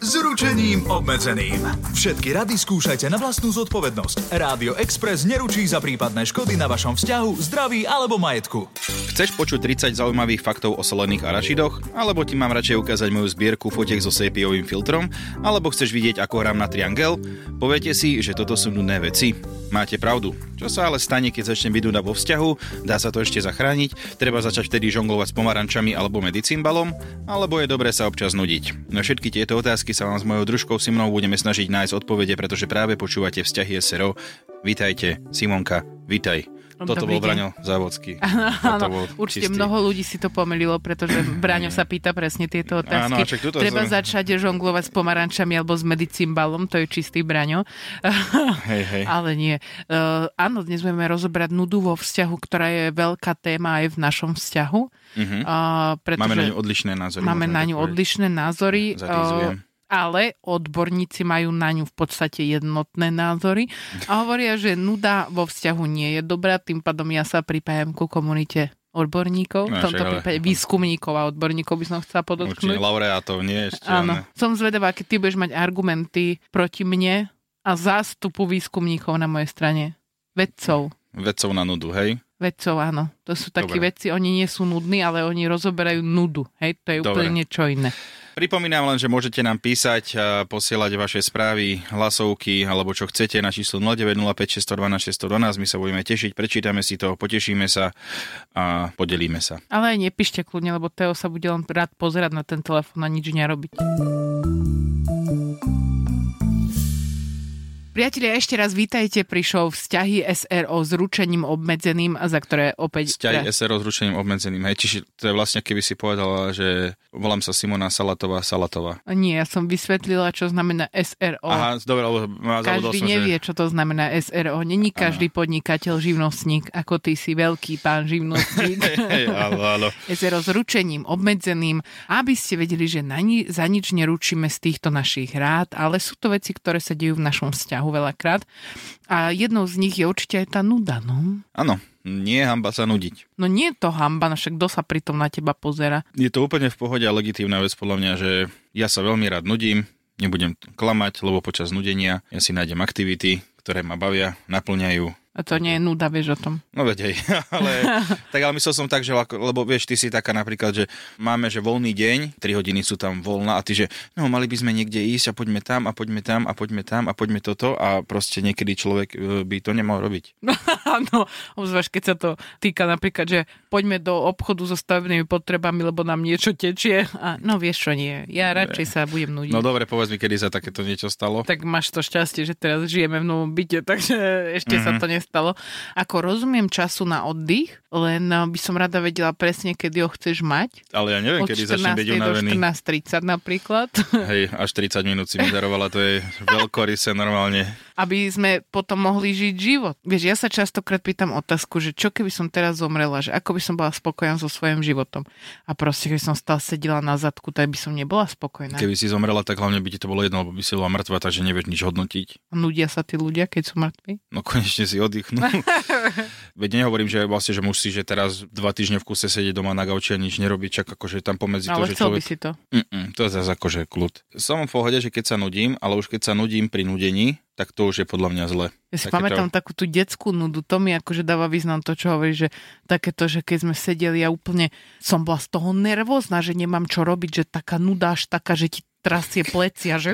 s 0.00 0.12
ručením 0.20 0.84
obmedzeným. 0.86 1.64
Všetky 1.96 2.36
rady 2.36 2.60
skúšajte 2.60 3.08
na 3.08 3.16
vlastnú 3.16 3.48
zodpovednosť. 3.50 4.30
Rádio 4.36 4.76
Express 4.76 5.24
neručí 5.24 5.64
za 5.64 5.80
prípadné 5.80 6.28
škody 6.28 6.54
na 6.54 6.68
vašom 6.68 6.94
vzťahu, 6.94 7.30
zdraví 7.40 7.88
alebo 7.88 8.20
majetku. 8.20 8.68
Chceš 9.16 9.32
počuť 9.34 9.64
30 9.90 9.96
zaujímavých 9.96 10.44
faktov 10.44 10.76
o 10.76 10.84
solených 10.84 11.24
arašidoch? 11.24 11.96
Alebo 11.96 12.20
ti 12.22 12.36
mám 12.36 12.52
radšej 12.52 12.76
ukázať 12.76 13.08
moju 13.08 13.28
zbierku 13.32 13.72
fotiek 13.72 13.98
so 13.98 14.12
sépiovým 14.12 14.68
filtrom? 14.68 15.08
Alebo 15.40 15.72
chceš 15.72 15.88
vidieť, 15.90 16.20
ako 16.20 16.44
hrám 16.44 16.60
na 16.60 16.68
triangel? 16.68 17.16
Poviete 17.56 17.96
si, 17.96 18.20
že 18.20 18.36
toto 18.36 18.52
sú 18.54 18.68
nudné 18.68 19.00
veci? 19.00 19.32
Máte 19.72 19.98
pravdu. 19.98 20.36
Čo 20.56 20.70
sa 20.70 20.88
ale 20.88 21.02
stane, 21.02 21.34
keď 21.34 21.52
začne 21.52 21.74
byť 21.74 21.82
nuda 21.88 22.00
vo 22.00 22.14
vzťahu? 22.14 22.84
Dá 22.86 22.96
sa 23.00 23.10
to 23.10 23.24
ešte 23.24 23.42
zachrániť? 23.42 24.20
Treba 24.20 24.38
začať 24.44 24.68
vtedy 24.70 24.92
žonglovať 24.92 25.32
s 25.32 25.36
pomarančami 25.36 25.92
alebo 25.96 26.22
medicimbalom? 26.22 26.94
Alebo 27.26 27.58
je 27.58 27.66
dobré 27.68 27.90
sa 27.90 28.08
občas 28.08 28.36
nudiť? 28.36 28.92
Na 28.92 29.02
všetky 29.02 29.28
tieto 29.32 29.58
otázky 29.58 29.95
sa 29.96 30.04
vám 30.04 30.20
s 30.20 30.28
mojou 30.28 30.44
družkou 30.44 30.76
Simonou 30.76 31.08
budeme 31.08 31.40
snažiť 31.40 31.72
nájsť 31.72 31.96
odpovede, 31.96 32.36
pretože 32.36 32.68
práve 32.68 33.00
počúvate 33.00 33.40
vzťahy 33.40 33.80
SRO. 33.80 34.12
Vítajte, 34.60 35.24
Simonka, 35.32 35.88
vítaj. 36.04 36.44
Toto 36.76 37.08
Dobrý 37.08 37.16
bol 37.16 37.20
deň. 37.20 37.24
Braňo 37.24 37.48
Závodský. 37.64 38.20
Áno, 38.76 38.84
bol 38.92 39.04
určite 39.16 39.48
čistý. 39.48 39.56
mnoho 39.56 39.88
ľudí 39.88 40.04
si 40.04 40.20
to 40.20 40.28
pomýlilo, 40.28 40.76
pretože 40.76 41.24
Braňo 41.40 41.72
sa 41.72 41.88
pýta 41.88 42.12
presne 42.12 42.52
tieto 42.52 42.84
Áno, 42.84 43.16
otázky. 43.16 43.24
čak 43.24 43.40
tuto 43.40 43.64
Treba 43.64 43.88
som- 43.88 43.96
začať 43.96 44.36
žonglovať 44.36 44.84
s 44.84 44.90
pomarančami 44.92 45.56
alebo 45.56 45.72
s 45.72 45.80
medicimbalom, 45.80 46.68
to 46.68 46.76
je 46.76 46.84
čistý 46.84 47.24
Braňo. 47.24 47.64
Hej, 48.68 48.82
hej. 48.92 49.04
Ale 49.08 49.32
nie. 49.32 49.56
Uh, 49.88 50.28
áno, 50.36 50.60
dnes 50.60 50.84
budeme 50.84 51.08
rozobrať 51.08 51.48
nudu 51.56 51.80
vo 51.80 51.96
vzťahu, 51.96 52.34
ktorá 52.44 52.68
je 52.68 52.84
veľká 52.92 53.32
téma 53.40 53.80
aj 53.80 53.96
v 53.96 53.96
našom 53.96 54.36
vzťahu. 54.36 54.80
Mhm. 55.16 55.36
Uh, 55.48 56.16
Máme 56.20 56.36
na 56.36 56.44
ňu 56.52 56.54
odlišné 56.60 56.92
názory. 56.92 57.24
máme 57.24 57.46
na 57.48 57.64
ňu 57.64 57.80
odlišné 57.80 58.28
názory. 58.28 59.00
Uh, 59.00 59.56
ale 59.86 60.34
odborníci 60.40 61.22
majú 61.22 61.50
na 61.50 61.70
ňu 61.70 61.84
v 61.84 61.94
podstate 61.94 62.42
jednotné 62.42 63.08
názory 63.08 63.70
a 64.04 64.20
hovoria, 64.20 64.54
že 64.54 64.74
nuda 64.74 65.26
vo 65.28 65.44
vzťahu 65.44 65.82
nie 65.84 66.08
je 66.12 66.22
dobrá, 66.22 66.58
tým 66.58 66.78
pádom 66.78 67.06
ja 67.08 67.22
sa 67.22 67.40
pripájam 67.40 67.90
ku 67.90 68.06
komunite 68.06 68.74
odborníkov, 68.90 69.68
No, 69.68 69.76
v 69.76 69.82
tomto 69.82 69.92
však 69.92 70.00
ale- 70.00 70.12
prípade 70.18 70.38
výskumníkov 70.40 71.12
a 71.12 71.28
odborníkov 71.28 71.74
by 71.76 71.86
som 71.86 71.98
chcela 72.00 72.20
Určite 72.20 72.30
podotknúť. 72.32 72.76
laureátov, 72.76 73.36
nie 73.40 73.68
ešte. 73.68 73.84
Áno, 73.84 74.16
Áno. 74.16 74.24
som 74.32 74.50
zvedavá, 74.52 74.90
keď 74.90 75.04
ty 75.04 75.14
budeš 75.16 75.36
mať 75.36 75.50
argumenty 75.52 76.24
proti 76.48 76.82
mne 76.82 77.28
a 77.60 77.70
zástupu 77.72 78.42
výskumníkov 78.42 79.14
na 79.14 79.26
mojej 79.26 79.46
strane. 79.46 79.84
Vedcov. 80.32 80.96
Vedcov 81.12 81.50
na 81.50 81.62
nudu, 81.62 81.92
hej? 81.92 82.16
Vedcov, 82.36 82.76
áno. 82.76 83.08
To 83.24 83.32
sú 83.32 83.48
takí 83.48 83.80
Dobre. 83.80 83.88
veci, 83.88 84.12
oni 84.12 84.44
nie 84.44 84.48
sú 84.48 84.68
nudní, 84.68 85.00
ale 85.00 85.24
oni 85.24 85.48
rozoberajú 85.48 86.04
nudu. 86.04 86.44
Hej, 86.60 86.76
to 86.84 86.88
je 86.92 87.00
Dobre. 87.00 87.24
úplne 87.24 87.30
niečo 87.40 87.64
iné. 87.64 87.96
Pripomínam 88.36 88.84
len, 88.84 89.00
že 89.00 89.08
môžete 89.08 89.40
nám 89.40 89.56
písať 89.56 90.12
posielať 90.52 90.92
vaše 91.00 91.24
správy, 91.24 91.80
hlasovky 91.88 92.68
alebo 92.68 92.92
čo 92.92 93.08
chcete 93.08 93.40
na 93.40 93.48
číslo 93.48 93.80
0905 93.80 94.60
612 94.60 95.08
612. 95.16 95.56
My 95.56 95.64
sa 95.64 95.80
budeme 95.80 96.04
tešiť, 96.04 96.36
prečítame 96.36 96.84
si 96.84 97.00
to, 97.00 97.16
potešíme 97.16 97.64
sa 97.64 97.96
a 98.52 98.92
podelíme 98.92 99.40
sa. 99.40 99.56
Ale 99.72 99.96
aj 99.96 100.12
nepíšte 100.12 100.44
kľudne, 100.44 100.76
lebo 100.76 100.92
Teo 100.92 101.16
sa 101.16 101.32
bude 101.32 101.48
len 101.48 101.64
rád 101.64 101.88
pozerať 101.96 102.36
na 102.36 102.44
ten 102.44 102.60
telefón 102.60 103.00
a 103.00 103.08
nič 103.08 103.32
nerobiť. 103.32 103.72
Priatelia, 107.96 108.36
ešte 108.36 108.60
raz 108.60 108.76
vítajte 108.76 109.24
pri 109.24 109.40
show 109.40 109.72
Vzťahy 109.72 110.20
SRO 110.28 110.84
s 110.84 110.92
ručením 110.92 111.48
obmedzeným, 111.48 112.20
za 112.28 112.44
ktoré 112.44 112.76
opäť... 112.76 113.16
Vzťahy 113.16 113.48
SRO 113.48 113.80
s 113.80 113.88
ručením 113.88 114.20
obmedzeným. 114.20 114.68
Hej, 114.68 114.76
čiže 114.84 114.98
to 115.16 115.24
je 115.24 115.32
vlastne, 115.32 115.64
keby 115.64 115.80
si 115.80 115.96
povedala, 115.96 116.52
že 116.52 116.92
volám 117.08 117.40
sa 117.40 117.56
Simona 117.56 117.88
Salatová 117.88 118.44
Salatová. 118.44 119.00
Nie, 119.08 119.40
ja 119.40 119.48
som 119.48 119.64
vysvetlila, 119.64 120.28
čo 120.36 120.52
znamená 120.52 120.92
SRO. 120.92 121.40
Aha, 121.48 121.80
dobre, 121.88 122.04
zabudol 122.04 122.68
Každý 122.68 122.98
som, 123.00 123.08
nevie, 123.08 123.36
že... 123.40 123.44
čo 123.48 123.52
to 123.56 123.64
znamená 123.72 124.12
SRO. 124.20 124.60
Není 124.60 124.92
každý 124.92 125.32
podnikateľ 125.32 125.96
živnostník, 125.96 126.68
ako 126.76 127.00
ty 127.00 127.16
si 127.16 127.32
veľký 127.32 127.80
pán 127.80 128.04
živnostník. 128.04 128.76
Áno, 129.46 129.64
áno. 129.64 129.88
SRO 130.12 130.44
s 130.44 130.52
ručením 130.52 131.08
obmedzeným, 131.08 131.80
aby 132.12 132.36
ste 132.36 132.60
vedeli, 132.60 132.84
že 132.84 133.00
na 133.00 133.24
ni- 133.24 133.48
za 133.48 133.64
nič 133.64 133.96
neručíme 133.96 134.52
z 134.52 134.58
týchto 134.60 134.92
našich 134.92 135.32
rád, 135.32 135.72
ale 135.72 135.96
sú 135.96 136.18
to 136.20 136.28
veci, 136.28 136.52
ktoré 136.52 136.76
sa 136.76 136.92
dejú 136.92 137.16
v 137.16 137.24
našom 137.24 137.56
vzťahu 137.56 137.85
veľakrát. 137.90 138.46
A 139.06 139.30
jednou 139.30 139.66
z 139.66 139.78
nich 139.78 139.94
je 139.98 140.06
určite 140.06 140.42
aj 140.42 140.58
tá 140.58 140.60
nuda, 140.62 140.98
no. 141.04 141.42
Áno, 141.54 141.78
nie 142.06 142.38
je 142.42 142.46
hamba 142.46 142.70
sa 142.70 142.86
nudiť. 142.86 143.38
No 143.38 143.50
nie 143.50 143.74
je 143.74 143.78
to 143.82 143.90
hamba, 143.90 144.30
no 144.30 144.38
však 144.38 144.54
kto 144.58 144.66
sa 144.70 144.82
pritom 144.86 145.18
na 145.18 145.26
teba 145.26 145.52
pozera? 145.52 146.06
Je 146.14 146.30
to 146.30 146.46
úplne 146.46 146.70
v 146.70 146.78
pohode 146.78 147.02
a 147.02 147.12
legitívna 147.14 147.58
vec 147.58 147.74
podľa 147.74 147.96
mňa, 147.98 148.12
že 148.18 148.30
ja 148.74 148.86
sa 148.86 149.02
veľmi 149.02 149.26
rád 149.26 149.44
nudím, 149.46 149.90
nebudem 150.22 150.54
klamať, 150.78 151.26
lebo 151.26 151.42
počas 151.42 151.74
nudenia 151.74 152.22
ja 152.30 152.40
si 152.40 152.54
nájdem 152.54 152.78
aktivity, 152.80 153.42
ktoré 153.60 153.82
ma 153.82 153.98
bavia, 153.98 154.38
naplňajú. 154.46 155.25
A 155.36 155.44
to 155.44 155.60
nie 155.60 155.76
je 155.76 155.80
nuda, 155.84 156.08
vieš 156.08 156.32
o 156.32 156.38
tom. 156.40 156.54
No 156.72 156.88
veď 156.88 157.12
hej, 157.12 157.14
ale, 157.56 157.72
tak 158.32 158.40
ale 158.40 158.56
myslel 158.56 158.72
som 158.72 158.88
tak, 158.88 159.04
že 159.04 159.12
lebo 159.36 159.68
vieš, 159.68 159.84
ty 159.84 159.92
si 159.92 160.08
taká 160.08 160.32
napríklad, 160.32 160.72
že 160.72 160.84
máme, 161.20 161.52
že 161.52 161.60
voľný 161.60 161.92
deň, 161.92 162.40
3 162.40 162.56
hodiny 162.56 162.80
sú 162.80 162.96
tam 162.96 163.20
voľná 163.20 163.60
a 163.60 163.62
ty, 163.62 163.76
že 163.76 163.92
no 164.16 164.32
mali 164.32 164.48
by 164.48 164.56
sme 164.56 164.72
niekde 164.72 164.96
ísť 164.96 165.30
a 165.30 165.36
poďme 165.36 165.60
tam 165.60 165.84
a 165.84 165.92
poďme 165.92 166.24
tam 166.24 166.48
a 166.48 166.56
poďme 166.56 166.80
tam 166.80 167.02
a 167.04 167.12
poďme 167.12 167.44
toto 167.44 167.76
a 167.76 168.00
proste 168.00 168.40
niekedy 168.40 168.72
človek 168.72 169.08
e, 169.12 169.44
by 169.44 169.60
to 169.60 169.76
nemal 169.76 170.00
robiť. 170.00 170.40
Áno, 170.88 171.28
obzvlášť 171.60 171.90
keď 171.92 172.02
sa 172.08 172.14
to 172.16 172.28
týka 172.56 172.88
napríklad, 172.88 173.28
že 173.28 173.40
poďme 173.68 174.00
do 174.00 174.16
obchodu 174.16 174.64
so 174.64 174.76
stavebnými 174.78 175.28
potrebami, 175.28 175.84
lebo 175.84 176.00
nám 176.00 176.24
niečo 176.24 176.56
tečie. 176.56 177.04
A 177.20 177.36
no 177.36 177.60
vieš 177.60 177.84
čo 177.84 177.92
nie, 177.92 178.24
ja 178.32 178.56
radšej 178.56 178.86
sa 178.88 179.04
budem 179.04 179.36
nudiť. 179.36 179.52
No 179.52 179.60
dobre, 179.60 179.84
povedz 179.84 180.08
mi, 180.08 180.16
kedy 180.16 180.40
sa 180.40 180.48
takéto 180.48 180.80
niečo 180.80 181.12
stalo. 181.12 181.44
tak 181.44 181.60
máš 181.60 181.92
to 181.92 182.00
šťastie, 182.00 182.48
že 182.48 182.56
teraz 182.56 182.88
žijeme 182.88 183.20
v 183.20 183.26
novom 183.28 183.52
byte, 183.52 183.84
takže 183.84 184.16
ešte 184.56 184.76
Mhm. 184.76 184.82
mm-hmm. 184.86 184.96
sa 184.96 185.02
to 185.02 185.06
nestalo. 185.26 185.58
Ako 185.98 186.22
rozumiem 186.22 186.70
času 186.70 187.02
na 187.02 187.26
oddych, 187.26 187.82
len 187.96 188.28
eh, 188.28 188.44
by 188.44 188.58
som 188.60 188.76
rada 188.76 189.00
vedela 189.00 189.32
presne, 189.32 189.72
kedy 189.72 190.04
ho 190.04 190.10
chceš 190.12 190.44
mať. 190.44 190.84
Ale 190.92 191.16
ja 191.16 191.20
neviem, 191.24 191.42
Od 191.42 191.48
kedy 191.48 191.64
začnem 191.64 191.96
byť 191.96 192.06
14. 192.06 192.12
do 192.12 192.14
unavený. 192.20 192.50
14.30 192.56 193.24
napríklad. 193.24 193.88
Hej, 194.30 194.42
až 194.52 194.70
30 194.76 195.02
minút 195.08 195.26
si 195.26 195.40
mi 195.40 195.48
darovala, 195.48 195.88
to 195.88 195.98
je 195.98 196.20
veľkoryse 196.44 197.12
normálne. 197.12 197.64
aby 197.96 198.28
sme 198.28 198.60
potom 198.68 199.00
mohli 199.00 199.32
žiť 199.32 199.54
život. 199.56 199.96
Vieš, 200.04 200.22
ja 200.22 200.36
sa 200.36 200.52
častokrát 200.52 201.00
pýtam 201.00 201.32
otázku, 201.32 201.80
že 201.80 201.96
čo 201.96 202.12
keby 202.12 202.28
som 202.28 202.52
teraz 202.52 202.84
zomrela, 202.84 203.24
že 203.24 203.32
ako 203.32 203.56
by 203.56 203.60
som 203.64 203.74
bola 203.74 203.88
spokojná 203.88 204.36
so 204.36 204.52
svojím 204.52 204.84
životom. 204.84 205.24
A 205.64 205.72
proste, 205.72 206.12
keby 206.12 206.20
som 206.20 206.36
stále 206.36 206.60
sedela 206.60 207.00
na 207.00 207.16
zadku, 207.16 207.48
tak 207.50 207.72
by 207.72 207.78
som 207.80 207.96
nebola 207.96 208.28
spokojná. 208.28 208.76
Keby 208.76 208.92
si 208.92 209.08
zomrela, 209.08 209.40
tak 209.40 209.56
hlavne 209.56 209.80
by 209.80 209.88
ti 209.88 209.96
to 209.96 210.12
bolo 210.12 210.20
jedno, 210.20 210.44
lebo 210.44 210.52
by 210.52 210.60
si 210.60 210.76
bola 210.76 210.92
mŕtva, 210.92 211.24
takže 211.24 211.40
nevieš 211.40 211.72
nič 211.72 211.80
hodnotiť. 211.88 212.28
Nudia 212.52 212.84
sa 212.92 213.00
tí 213.00 213.16
ľudia, 213.16 213.48
keď 213.48 213.72
sú 213.72 213.80
mŕtvi. 213.80 214.20
No 214.28 214.44
konečne 214.44 214.84
si 214.84 215.00
oddychnú. 215.00 215.40
Veď 216.60 216.84
nehovorím, 216.84 217.08
že 217.08 217.24
vlastne, 217.24 217.56
že 217.56 217.64
musíš 217.86 218.02
že 218.02 218.10
teraz 218.10 218.42
dva 218.50 218.74
týždne 218.74 218.98
v 218.98 219.06
kuse 219.06 219.30
sedieť 219.30 219.54
doma 219.54 219.70
na 219.70 219.86
gauči 219.86 220.10
a 220.10 220.18
nič 220.18 220.42
nerobiť, 220.42 220.82
čak 220.82 220.86
akože 220.98 221.22
tam 221.22 221.38
pomedzi 221.38 221.70
Ale 221.70 221.86
to, 221.86 221.86
že 221.86 221.94
chcel 221.94 222.10
by 222.10 222.18
človek... 222.18 222.22
si 222.26 222.34
to. 222.34 222.50
Mm-mm, 222.74 223.04
to 223.14 223.20
je 223.22 223.30
zase 223.30 223.50
akože 223.54 223.80
kľud. 223.86 224.14
Som 224.34 224.66
v 224.66 224.74
pohode, 224.74 224.98
že 224.98 225.14
keď 225.14 225.24
sa 225.30 225.36
nudím, 225.38 225.78
ale 225.78 225.94
už 225.94 226.10
keď 226.10 226.20
sa 226.26 226.32
nudím 226.34 226.66
pri 226.66 226.82
nudení, 226.82 227.38
tak 227.54 227.70
to 227.70 227.86
už 227.86 228.02
je 228.02 228.06
podľa 228.10 228.34
mňa 228.34 228.44
zle. 228.50 228.66
Ja 228.90 228.98
si 228.98 229.06
Takéto- 229.06 229.16
pamätám 229.22 229.48
takú 229.54 229.70
tú 229.70 229.86
detskú 229.86 230.34
nudu, 230.34 230.66
to 230.66 230.82
mi 230.82 230.98
akože 230.98 231.22
dáva 231.22 231.46
význam 231.46 231.78
to, 231.80 231.94
čo 231.94 232.18
hovorí, 232.18 232.34
že 232.34 232.50
takéto, 232.90 233.30
že 233.30 233.46
keď 233.46 233.70
sme 233.70 233.74
sedeli, 233.78 234.26
ja 234.26 234.34
úplne 234.34 234.74
som 234.98 235.22
bola 235.22 235.38
z 235.38 235.54
toho 235.54 235.70
nervózna, 235.70 236.42
že 236.42 236.58
nemám 236.58 236.90
čo 236.90 237.06
robiť, 237.06 237.30
že 237.30 237.44
taká 237.46 237.78
nuda 237.78 238.18
až 238.18 238.26
taká, 238.26 238.58
že 238.58 238.66
ti 238.66 238.80
trasie 239.06 239.46
plecia, 239.46 240.02
že... 240.02 240.10